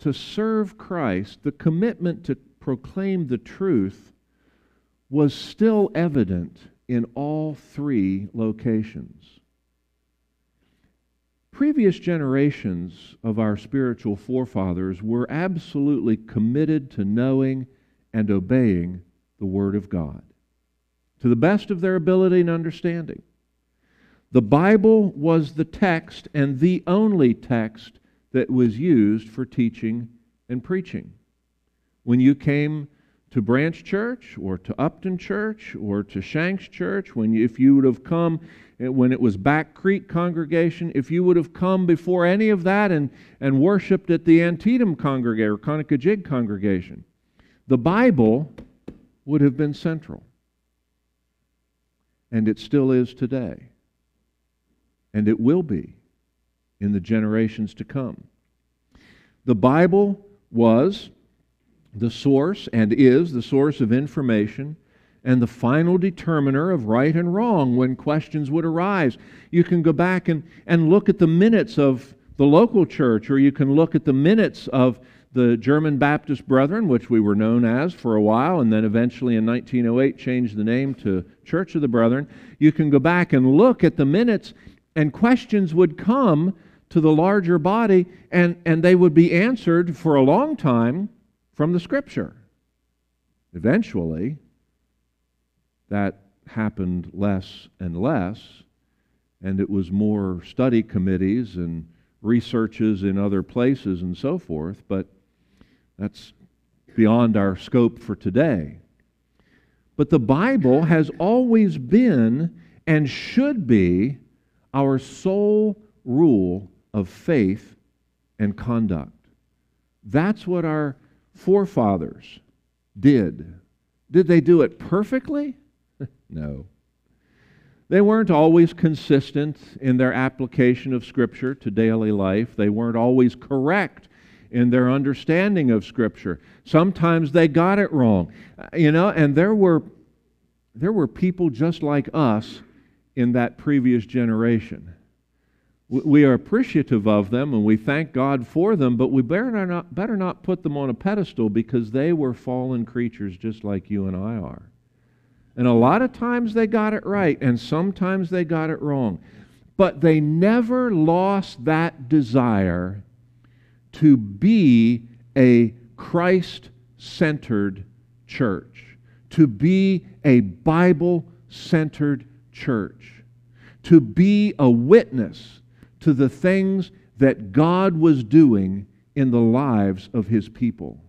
to 0.00 0.12
serve 0.12 0.78
Christ, 0.78 1.42
the 1.42 1.52
commitment 1.52 2.24
to 2.24 2.36
proclaim 2.36 3.26
the 3.26 3.38
truth, 3.38 4.12
was 5.10 5.34
still 5.34 5.90
evident 5.94 6.58
in 6.86 7.06
all 7.14 7.54
three 7.54 8.28
locations. 8.32 9.40
Previous 11.50 11.98
generations 11.98 13.16
of 13.24 13.38
our 13.38 13.56
spiritual 13.56 14.14
forefathers 14.14 15.02
were 15.02 15.26
absolutely 15.30 16.16
committed 16.16 16.90
to 16.92 17.04
knowing 17.04 17.66
and 18.12 18.30
obeying 18.30 19.02
the 19.38 19.46
Word 19.46 19.74
of 19.74 19.88
God 19.88 20.22
to 21.20 21.28
the 21.28 21.36
best 21.36 21.70
of 21.70 21.80
their 21.80 21.96
ability 21.96 22.40
and 22.40 22.50
understanding. 22.50 23.22
The 24.30 24.42
Bible 24.42 25.10
was 25.12 25.54
the 25.54 25.64
text 25.64 26.28
and 26.34 26.60
the 26.60 26.82
only 26.86 27.34
text 27.34 27.97
that 28.32 28.50
was 28.50 28.78
used 28.78 29.28
for 29.28 29.44
teaching 29.44 30.08
and 30.48 30.62
preaching. 30.62 31.12
When 32.04 32.20
you 32.20 32.34
came 32.34 32.88
to 33.30 33.42
Brandts 33.42 33.82
Church 33.82 34.36
or 34.40 34.56
to 34.58 34.80
Upton 34.80 35.18
Church 35.18 35.76
or 35.80 36.02
to 36.04 36.20
Shanks 36.20 36.68
Church, 36.68 37.14
when 37.14 37.32
you, 37.32 37.44
if 37.44 37.58
you 37.58 37.76
would 37.76 37.84
have 37.84 38.02
come 38.02 38.40
eh, 38.80 38.88
when 38.88 39.12
it 39.12 39.20
was 39.20 39.36
Back 39.36 39.74
Creek 39.74 40.08
congregation, 40.08 40.92
if 40.94 41.10
you 41.10 41.22
would 41.24 41.36
have 41.36 41.52
come 41.52 41.86
before 41.86 42.24
any 42.24 42.48
of 42.48 42.64
that 42.64 42.90
and, 42.90 43.10
and 43.40 43.60
worshiped 43.60 44.10
at 44.10 44.24
the 44.24 44.42
Antietam 44.42 44.94
congregation 44.94 45.52
or 45.52 45.58
Conococheague 45.58 46.24
congregation, 46.24 47.04
the 47.66 47.78
Bible 47.78 48.52
would 49.26 49.40
have 49.42 49.56
been 49.56 49.74
central. 49.74 50.22
And 52.30 52.48
it 52.48 52.58
still 52.58 52.90
is 52.90 53.14
today 53.14 53.68
and 55.18 55.28
it 55.28 55.40
will 55.40 55.62
be 55.62 55.96
in 56.80 56.92
the 56.92 57.00
generations 57.00 57.74
to 57.74 57.84
come. 57.84 58.24
The 59.44 59.54
Bible 59.54 60.24
was 60.50 61.10
the 61.94 62.10
source 62.10 62.68
and 62.72 62.92
is 62.92 63.32
the 63.32 63.42
source 63.42 63.80
of 63.80 63.92
information 63.92 64.76
and 65.24 65.42
the 65.42 65.46
final 65.46 65.98
determiner 65.98 66.70
of 66.70 66.86
right 66.86 67.14
and 67.14 67.34
wrong 67.34 67.76
when 67.76 67.96
questions 67.96 68.50
would 68.50 68.64
arise. 68.64 69.18
You 69.50 69.64
can 69.64 69.82
go 69.82 69.92
back 69.92 70.28
and, 70.28 70.42
and 70.66 70.88
look 70.88 71.08
at 71.08 71.18
the 71.18 71.26
minutes 71.26 71.78
of 71.78 72.14
the 72.36 72.46
local 72.46 72.86
church, 72.86 73.30
or 73.30 73.38
you 73.38 73.50
can 73.50 73.74
look 73.74 73.94
at 73.94 74.04
the 74.04 74.12
minutes 74.12 74.68
of 74.68 75.00
the 75.32 75.56
German 75.56 75.98
Baptist 75.98 76.46
Brethren, 76.46 76.88
which 76.88 77.10
we 77.10 77.20
were 77.20 77.34
known 77.34 77.64
as 77.64 77.92
for 77.92 78.14
a 78.14 78.22
while, 78.22 78.60
and 78.60 78.72
then 78.72 78.84
eventually 78.84 79.36
in 79.36 79.44
1908 79.44 80.16
changed 80.16 80.56
the 80.56 80.64
name 80.64 80.94
to 80.94 81.24
Church 81.44 81.74
of 81.74 81.82
the 81.82 81.88
Brethren. 81.88 82.28
You 82.58 82.72
can 82.72 82.88
go 82.88 82.98
back 82.98 83.32
and 83.32 83.56
look 83.56 83.82
at 83.84 83.96
the 83.96 84.04
minutes 84.04 84.54
and 84.96 85.12
questions 85.12 85.74
would 85.74 85.96
come 85.98 86.54
to 86.90 87.00
the 87.00 87.12
larger 87.12 87.58
body, 87.58 88.06
and, 88.30 88.60
and 88.64 88.82
they 88.82 88.94
would 88.94 89.14
be 89.14 89.32
answered 89.32 89.96
for 89.96 90.14
a 90.14 90.22
long 90.22 90.56
time 90.56 91.08
from 91.54 91.72
the 91.72 91.80
Scripture. 91.80 92.36
Eventually, 93.54 94.36
that 95.88 96.20
happened 96.46 97.10
less 97.12 97.68
and 97.78 97.96
less, 97.96 98.62
and 99.42 99.60
it 99.60 99.68
was 99.68 99.90
more 99.90 100.42
study 100.44 100.82
committees 100.82 101.56
and 101.56 101.88
researches 102.22 103.02
in 103.02 103.18
other 103.18 103.42
places 103.42 104.02
and 104.02 104.16
so 104.16 104.38
forth, 104.38 104.82
but 104.88 105.06
that's 105.98 106.32
beyond 106.96 107.36
our 107.36 107.56
scope 107.56 107.98
for 107.98 108.16
today. 108.16 108.78
But 109.96 110.10
the 110.10 110.18
Bible 110.18 110.82
has 110.82 111.10
always 111.18 111.76
been 111.76 112.60
and 112.86 113.08
should 113.08 113.66
be 113.66 114.18
our 114.72 114.98
sole 114.98 115.76
rule 116.04 116.70
of 116.92 117.08
faith 117.08 117.76
and 118.38 118.56
conduct. 118.56 119.12
That's 120.04 120.46
what 120.46 120.64
our 120.64 120.96
forefathers 121.34 122.40
did. 122.98 123.54
Did 124.10 124.26
they 124.26 124.40
do 124.40 124.62
it 124.62 124.78
perfectly? 124.78 125.56
no. 126.30 126.66
They 127.88 128.00
weren't 128.00 128.30
always 128.30 128.72
consistent 128.72 129.56
in 129.80 129.96
their 129.96 130.12
application 130.12 130.92
of 130.92 131.04
Scripture 131.04 131.54
to 131.54 131.70
daily 131.70 132.12
life. 132.12 132.54
They 132.56 132.68
weren't 132.68 132.96
always 132.96 133.34
correct 133.34 134.08
in 134.50 134.70
their 134.70 134.90
understanding 134.90 135.70
of 135.70 135.84
Scripture. 135.84 136.40
Sometimes 136.64 137.32
they 137.32 137.48
got 137.48 137.78
it 137.78 137.92
wrong. 137.92 138.32
Uh, 138.58 138.68
you 138.74 138.92
know, 138.92 139.08
and 139.08 139.34
there 139.34 139.54
were, 139.54 139.82
there 140.74 140.92
were 140.92 141.06
people 141.08 141.48
just 141.50 141.82
like 141.82 142.08
us 142.12 142.60
in 143.16 143.32
that 143.32 143.56
previous 143.58 144.04
generation. 144.04 144.94
We 145.90 146.24
are 146.24 146.34
appreciative 146.34 147.08
of 147.08 147.30
them 147.30 147.54
and 147.54 147.64
we 147.64 147.78
thank 147.78 148.12
God 148.12 148.46
for 148.46 148.76
them, 148.76 148.96
but 148.96 149.08
we 149.08 149.22
better 149.22 149.64
not, 149.64 149.94
better 149.94 150.18
not 150.18 150.42
put 150.42 150.62
them 150.62 150.76
on 150.76 150.90
a 150.90 150.94
pedestal 150.94 151.48
because 151.48 151.90
they 151.90 152.12
were 152.12 152.34
fallen 152.34 152.84
creatures 152.84 153.38
just 153.38 153.64
like 153.64 153.88
you 153.88 154.06
and 154.06 154.14
I 154.14 154.36
are. 154.36 154.62
And 155.56 155.66
a 155.66 155.72
lot 155.72 156.02
of 156.02 156.12
times 156.12 156.52
they 156.52 156.66
got 156.66 156.92
it 156.92 157.04
right, 157.06 157.36
and 157.40 157.58
sometimes 157.58 158.28
they 158.30 158.44
got 158.44 158.70
it 158.70 158.80
wrong. 158.82 159.18
But 159.76 160.00
they 160.02 160.20
never 160.20 160.92
lost 160.92 161.64
that 161.64 162.08
desire 162.08 163.02
to 163.92 164.16
be 164.16 165.02
a 165.36 165.74
Christ 165.96 166.68
centered 166.98 167.84
church, 168.26 168.96
to 169.30 169.46
be 169.46 170.06
a 170.24 170.40
Bible 170.40 171.24
centered 171.48 172.24
church, 172.52 173.24
to 173.84 174.00
be 174.00 174.54
a 174.58 174.70
witness 174.70 175.60
to 176.00 176.12
the 176.12 176.28
things 176.28 176.90
that 177.16 177.52
God 177.52 177.96
was 177.96 178.24
doing 178.24 178.86
in 179.14 179.30
the 179.30 179.40
lives 179.40 180.08
of 180.12 180.28
his 180.28 180.48
people. 180.48 181.00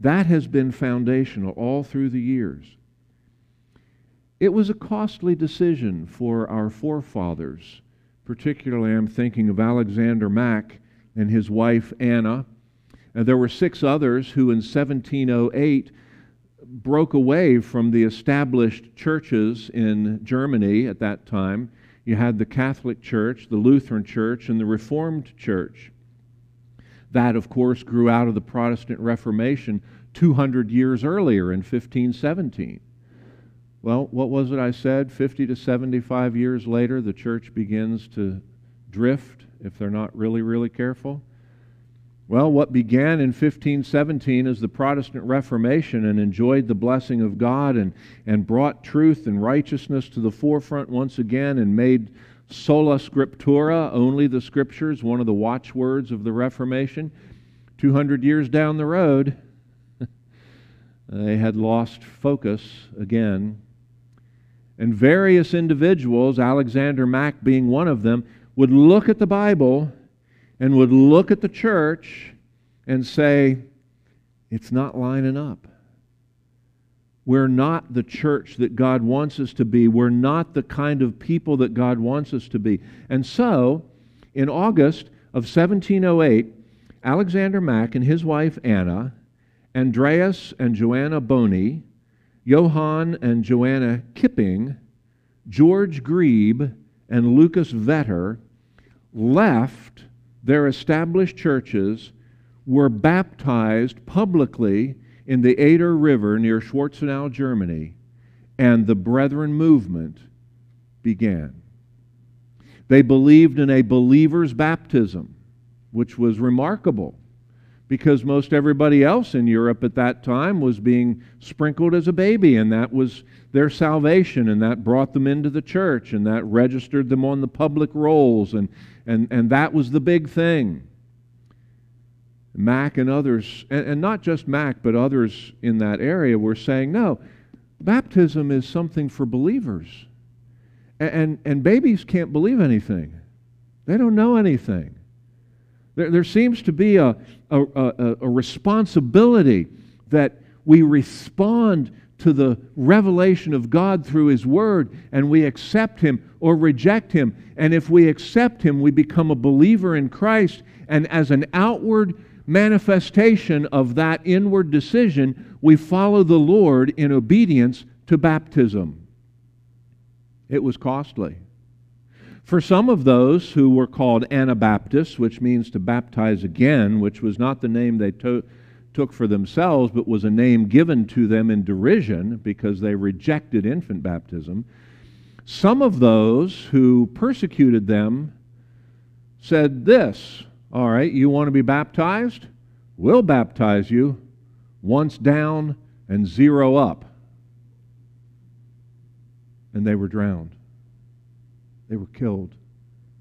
That 0.00 0.26
has 0.26 0.46
been 0.46 0.70
foundational 0.70 1.52
all 1.52 1.82
through 1.82 2.10
the 2.10 2.20
years. 2.20 2.76
It 4.40 4.52
was 4.52 4.68
a 4.68 4.74
costly 4.74 5.34
decision 5.34 6.06
for 6.06 6.48
our 6.50 6.68
forefathers. 6.68 7.80
Particularly, 8.24 8.94
I'm 8.94 9.06
thinking 9.06 9.48
of 9.48 9.60
Alexander 9.60 10.28
Mack 10.28 10.80
and 11.16 11.30
his 11.30 11.50
wife 11.50 11.92
Anna. 12.00 12.44
And 13.14 13.24
there 13.24 13.38
were 13.38 13.48
six 13.48 13.82
others 13.82 14.30
who, 14.30 14.50
in 14.50 14.56
1708, 14.56 15.90
broke 16.66 17.14
away 17.14 17.60
from 17.60 17.90
the 17.90 18.02
established 18.02 18.94
churches 18.96 19.70
in 19.70 20.20
Germany 20.24 20.86
at 20.86 20.98
that 20.98 21.24
time. 21.26 21.70
You 22.04 22.16
had 22.16 22.38
the 22.38 22.44
Catholic 22.44 23.00
Church, 23.00 23.48
the 23.48 23.56
Lutheran 23.56 24.04
Church, 24.04 24.48
and 24.48 24.60
the 24.60 24.66
Reformed 24.66 25.36
Church. 25.36 25.90
That, 27.12 27.36
of 27.36 27.48
course, 27.48 27.82
grew 27.82 28.10
out 28.10 28.28
of 28.28 28.34
the 28.34 28.40
Protestant 28.40 29.00
Reformation 29.00 29.82
200 30.14 30.70
years 30.70 31.04
earlier 31.04 31.52
in 31.52 31.60
1517. 31.60 32.80
Well, 33.82 34.08
what 34.10 34.30
was 34.30 34.50
it 34.50 34.58
I 34.58 34.70
said? 34.70 35.12
50 35.12 35.46
to 35.46 35.56
75 35.56 36.36
years 36.36 36.66
later, 36.66 37.00
the 37.00 37.12
church 37.12 37.54
begins 37.54 38.08
to 38.08 38.40
drift 38.90 39.44
if 39.60 39.78
they're 39.78 39.90
not 39.90 40.16
really, 40.16 40.42
really 40.42 40.68
careful. 40.68 41.22
Well, 42.26 42.50
what 42.50 42.72
began 42.72 43.20
in 43.20 43.28
1517 43.28 44.46
as 44.46 44.58
the 44.58 44.68
Protestant 44.68 45.24
Reformation 45.24 46.06
and 46.06 46.18
enjoyed 46.18 46.66
the 46.66 46.74
blessing 46.74 47.20
of 47.20 47.36
God 47.36 47.76
and, 47.76 47.92
and 48.26 48.46
brought 48.46 48.82
truth 48.82 49.26
and 49.26 49.42
righteousness 49.42 50.08
to 50.10 50.20
the 50.20 50.30
forefront 50.30 50.88
once 50.88 51.18
again 51.18 51.58
and 51.58 51.76
made 51.76 52.14
sola 52.48 52.96
scriptura, 52.96 53.90
only 53.92 54.26
the 54.26 54.40
scriptures, 54.40 55.02
one 55.02 55.20
of 55.20 55.26
the 55.26 55.34
watchwords 55.34 56.10
of 56.10 56.24
the 56.24 56.32
Reformation. 56.32 57.10
200 57.76 58.24
years 58.24 58.48
down 58.48 58.78
the 58.78 58.86
road, 58.86 59.36
they 61.08 61.36
had 61.36 61.56
lost 61.56 62.02
focus 62.02 62.88
again. 62.98 63.60
And 64.78 64.94
various 64.94 65.52
individuals, 65.52 66.38
Alexander 66.38 67.06
Mack 67.06 67.44
being 67.44 67.68
one 67.68 67.86
of 67.86 68.02
them, 68.02 68.24
would 68.56 68.70
look 68.70 69.10
at 69.10 69.18
the 69.18 69.26
Bible 69.26 69.92
and 70.64 70.74
would 70.74 70.90
look 70.90 71.30
at 71.30 71.42
the 71.42 71.48
church 71.48 72.32
and 72.86 73.06
say, 73.06 73.58
it's 74.50 74.72
not 74.72 74.96
lining 74.96 75.36
up. 75.36 75.68
We're 77.26 77.48
not 77.48 77.92
the 77.92 78.02
church 78.02 78.56
that 78.56 78.74
God 78.74 79.02
wants 79.02 79.38
us 79.38 79.52
to 79.54 79.66
be. 79.66 79.88
We're 79.88 80.08
not 80.08 80.54
the 80.54 80.62
kind 80.62 81.02
of 81.02 81.18
people 81.18 81.58
that 81.58 81.74
God 81.74 81.98
wants 81.98 82.32
us 82.32 82.48
to 82.48 82.58
be. 82.58 82.80
And 83.10 83.26
so, 83.26 83.84
in 84.32 84.48
August 84.48 85.08
of 85.34 85.44
1708, 85.44 86.46
Alexander 87.04 87.60
Mack 87.60 87.94
and 87.94 88.02
his 88.02 88.24
wife 88.24 88.58
Anna, 88.64 89.12
Andreas 89.76 90.54
and 90.58 90.74
Joanna 90.74 91.20
Boni, 91.20 91.82
Johann 92.42 93.18
and 93.20 93.44
Joanna 93.44 94.00
Kipping, 94.14 94.78
George 95.46 96.02
Grebe, 96.02 96.72
and 97.10 97.36
Lucas 97.36 97.70
Vetter 97.70 98.38
left 99.12 100.04
their 100.44 100.66
established 100.66 101.36
churches 101.36 102.12
were 102.66 102.88
baptized 102.88 104.04
publicly 104.06 104.94
in 105.26 105.40
the 105.40 105.58
Eder 105.58 105.96
River 105.96 106.38
near 106.38 106.60
Schwarzenau, 106.60 107.30
Germany, 107.32 107.94
and 108.58 108.86
the 108.86 108.94
Brethren 108.94 109.52
movement 109.52 110.18
began. 111.02 111.62
They 112.88 113.02
believed 113.02 113.58
in 113.58 113.70
a 113.70 113.82
believer's 113.82 114.52
baptism, 114.52 115.34
which 115.90 116.18
was 116.18 116.38
remarkable 116.38 117.18
because 117.86 118.24
most 118.24 118.52
everybody 118.52 119.04
else 119.04 119.34
in 119.34 119.46
Europe 119.46 119.84
at 119.84 119.94
that 119.94 120.24
time 120.24 120.60
was 120.60 120.80
being 120.80 121.22
sprinkled 121.38 121.94
as 121.94 122.08
a 122.08 122.12
baby, 122.12 122.56
and 122.56 122.72
that 122.72 122.92
was 122.92 123.24
their 123.52 123.68
salvation, 123.68 124.48
and 124.48 124.62
that 124.62 124.82
brought 124.82 125.12
them 125.12 125.26
into 125.26 125.50
the 125.50 125.62
church, 125.62 126.12
and 126.12 126.26
that 126.26 126.44
registered 126.44 127.08
them 127.08 127.24
on 127.24 127.40
the 127.40 127.48
public 127.48 127.90
rolls, 127.94 128.54
and 128.54 128.68
and, 129.06 129.28
and 129.30 129.50
that 129.50 129.72
was 129.72 129.90
the 129.90 130.00
big 130.00 130.28
thing. 130.28 130.86
Mack 132.56 132.98
and 132.98 133.10
others, 133.10 133.64
and, 133.70 133.86
and 133.86 134.00
not 134.00 134.22
just 134.22 134.48
Mack, 134.48 134.82
but 134.82 134.94
others 134.94 135.52
in 135.62 135.78
that 135.78 136.00
area 136.00 136.38
were 136.38 136.54
saying, 136.54 136.92
no, 136.92 137.18
baptism 137.80 138.50
is 138.50 138.66
something 138.66 139.08
for 139.08 139.26
believers. 139.26 140.06
And, 141.00 141.38
and 141.44 141.62
babies 141.62 142.04
can't 142.04 142.32
believe 142.32 142.60
anything, 142.60 143.20
they 143.86 143.98
don't 143.98 144.14
know 144.14 144.36
anything. 144.36 144.94
There, 145.94 146.10
there 146.10 146.24
seems 146.24 146.62
to 146.62 146.72
be 146.72 146.96
a, 146.96 147.16
a, 147.50 147.62
a, 147.62 148.16
a 148.20 148.28
responsibility 148.28 149.68
that 150.08 150.38
we 150.64 150.82
respond 150.82 151.92
to 152.18 152.32
the 152.32 152.58
revelation 152.76 153.52
of 153.54 153.70
God 153.70 154.04
through 154.06 154.26
His 154.26 154.46
Word 154.46 154.96
and 155.12 155.28
we 155.28 155.44
accept 155.44 156.00
Him 156.00 156.30
or 156.40 156.56
reject 156.56 157.12
Him. 157.12 157.36
And 157.56 157.74
if 157.74 157.90
we 157.90 158.08
accept 158.08 158.62
Him, 158.62 158.80
we 158.80 158.90
become 158.90 159.30
a 159.30 159.36
believer 159.36 159.96
in 159.96 160.08
Christ. 160.08 160.62
And 160.88 161.06
as 161.10 161.30
an 161.30 161.46
outward 161.52 162.14
manifestation 162.46 163.66
of 163.66 163.94
that 163.96 164.20
inward 164.24 164.70
decision, 164.70 165.58
we 165.60 165.76
follow 165.76 166.22
the 166.22 166.38
Lord 166.38 166.92
in 166.96 167.12
obedience 167.12 167.84
to 168.06 168.18
baptism. 168.18 169.06
It 170.48 170.62
was 170.62 170.76
costly. 170.76 171.36
For 172.44 172.60
some 172.60 172.90
of 172.90 173.04
those 173.04 173.52
who 173.52 173.70
were 173.70 173.86
called 173.86 174.26
Anabaptists, 174.30 175.18
which 175.18 175.40
means 175.40 175.70
to 175.70 175.78
baptize 175.78 176.44
again, 176.44 177.00
which 177.00 177.22
was 177.22 177.38
not 177.38 177.62
the 177.62 177.68
name 177.68 177.96
they 177.96 178.10
to- 178.12 178.44
took 178.92 179.14
for 179.14 179.26
themselves, 179.26 179.90
but 179.92 180.06
was 180.06 180.24
a 180.24 180.30
name 180.30 180.66
given 180.66 181.06
to 181.06 181.26
them 181.26 181.50
in 181.50 181.64
derision 181.64 182.36
because 182.36 182.80
they 182.80 182.94
rejected 182.94 183.64
infant 183.64 184.02
baptism, 184.02 184.66
some 185.46 185.80
of 185.80 186.00
those 186.00 186.66
who 186.66 187.06
persecuted 187.14 187.86
them 187.86 188.32
said 189.40 189.84
this 189.84 190.44
All 190.72 190.90
right, 190.90 191.12
you 191.12 191.30
want 191.30 191.46
to 191.46 191.52
be 191.52 191.62
baptized? 191.62 192.46
We'll 192.96 193.22
baptize 193.22 193.90
you 193.90 194.20
once 194.82 195.16
down 195.16 195.76
and 196.08 196.26
zero 196.26 196.76
up. 196.76 197.04
And 199.72 199.86
they 199.86 199.94
were 199.94 200.08
drowned. 200.08 200.54
They 201.88 201.96
were 201.96 202.06
killed 202.06 202.54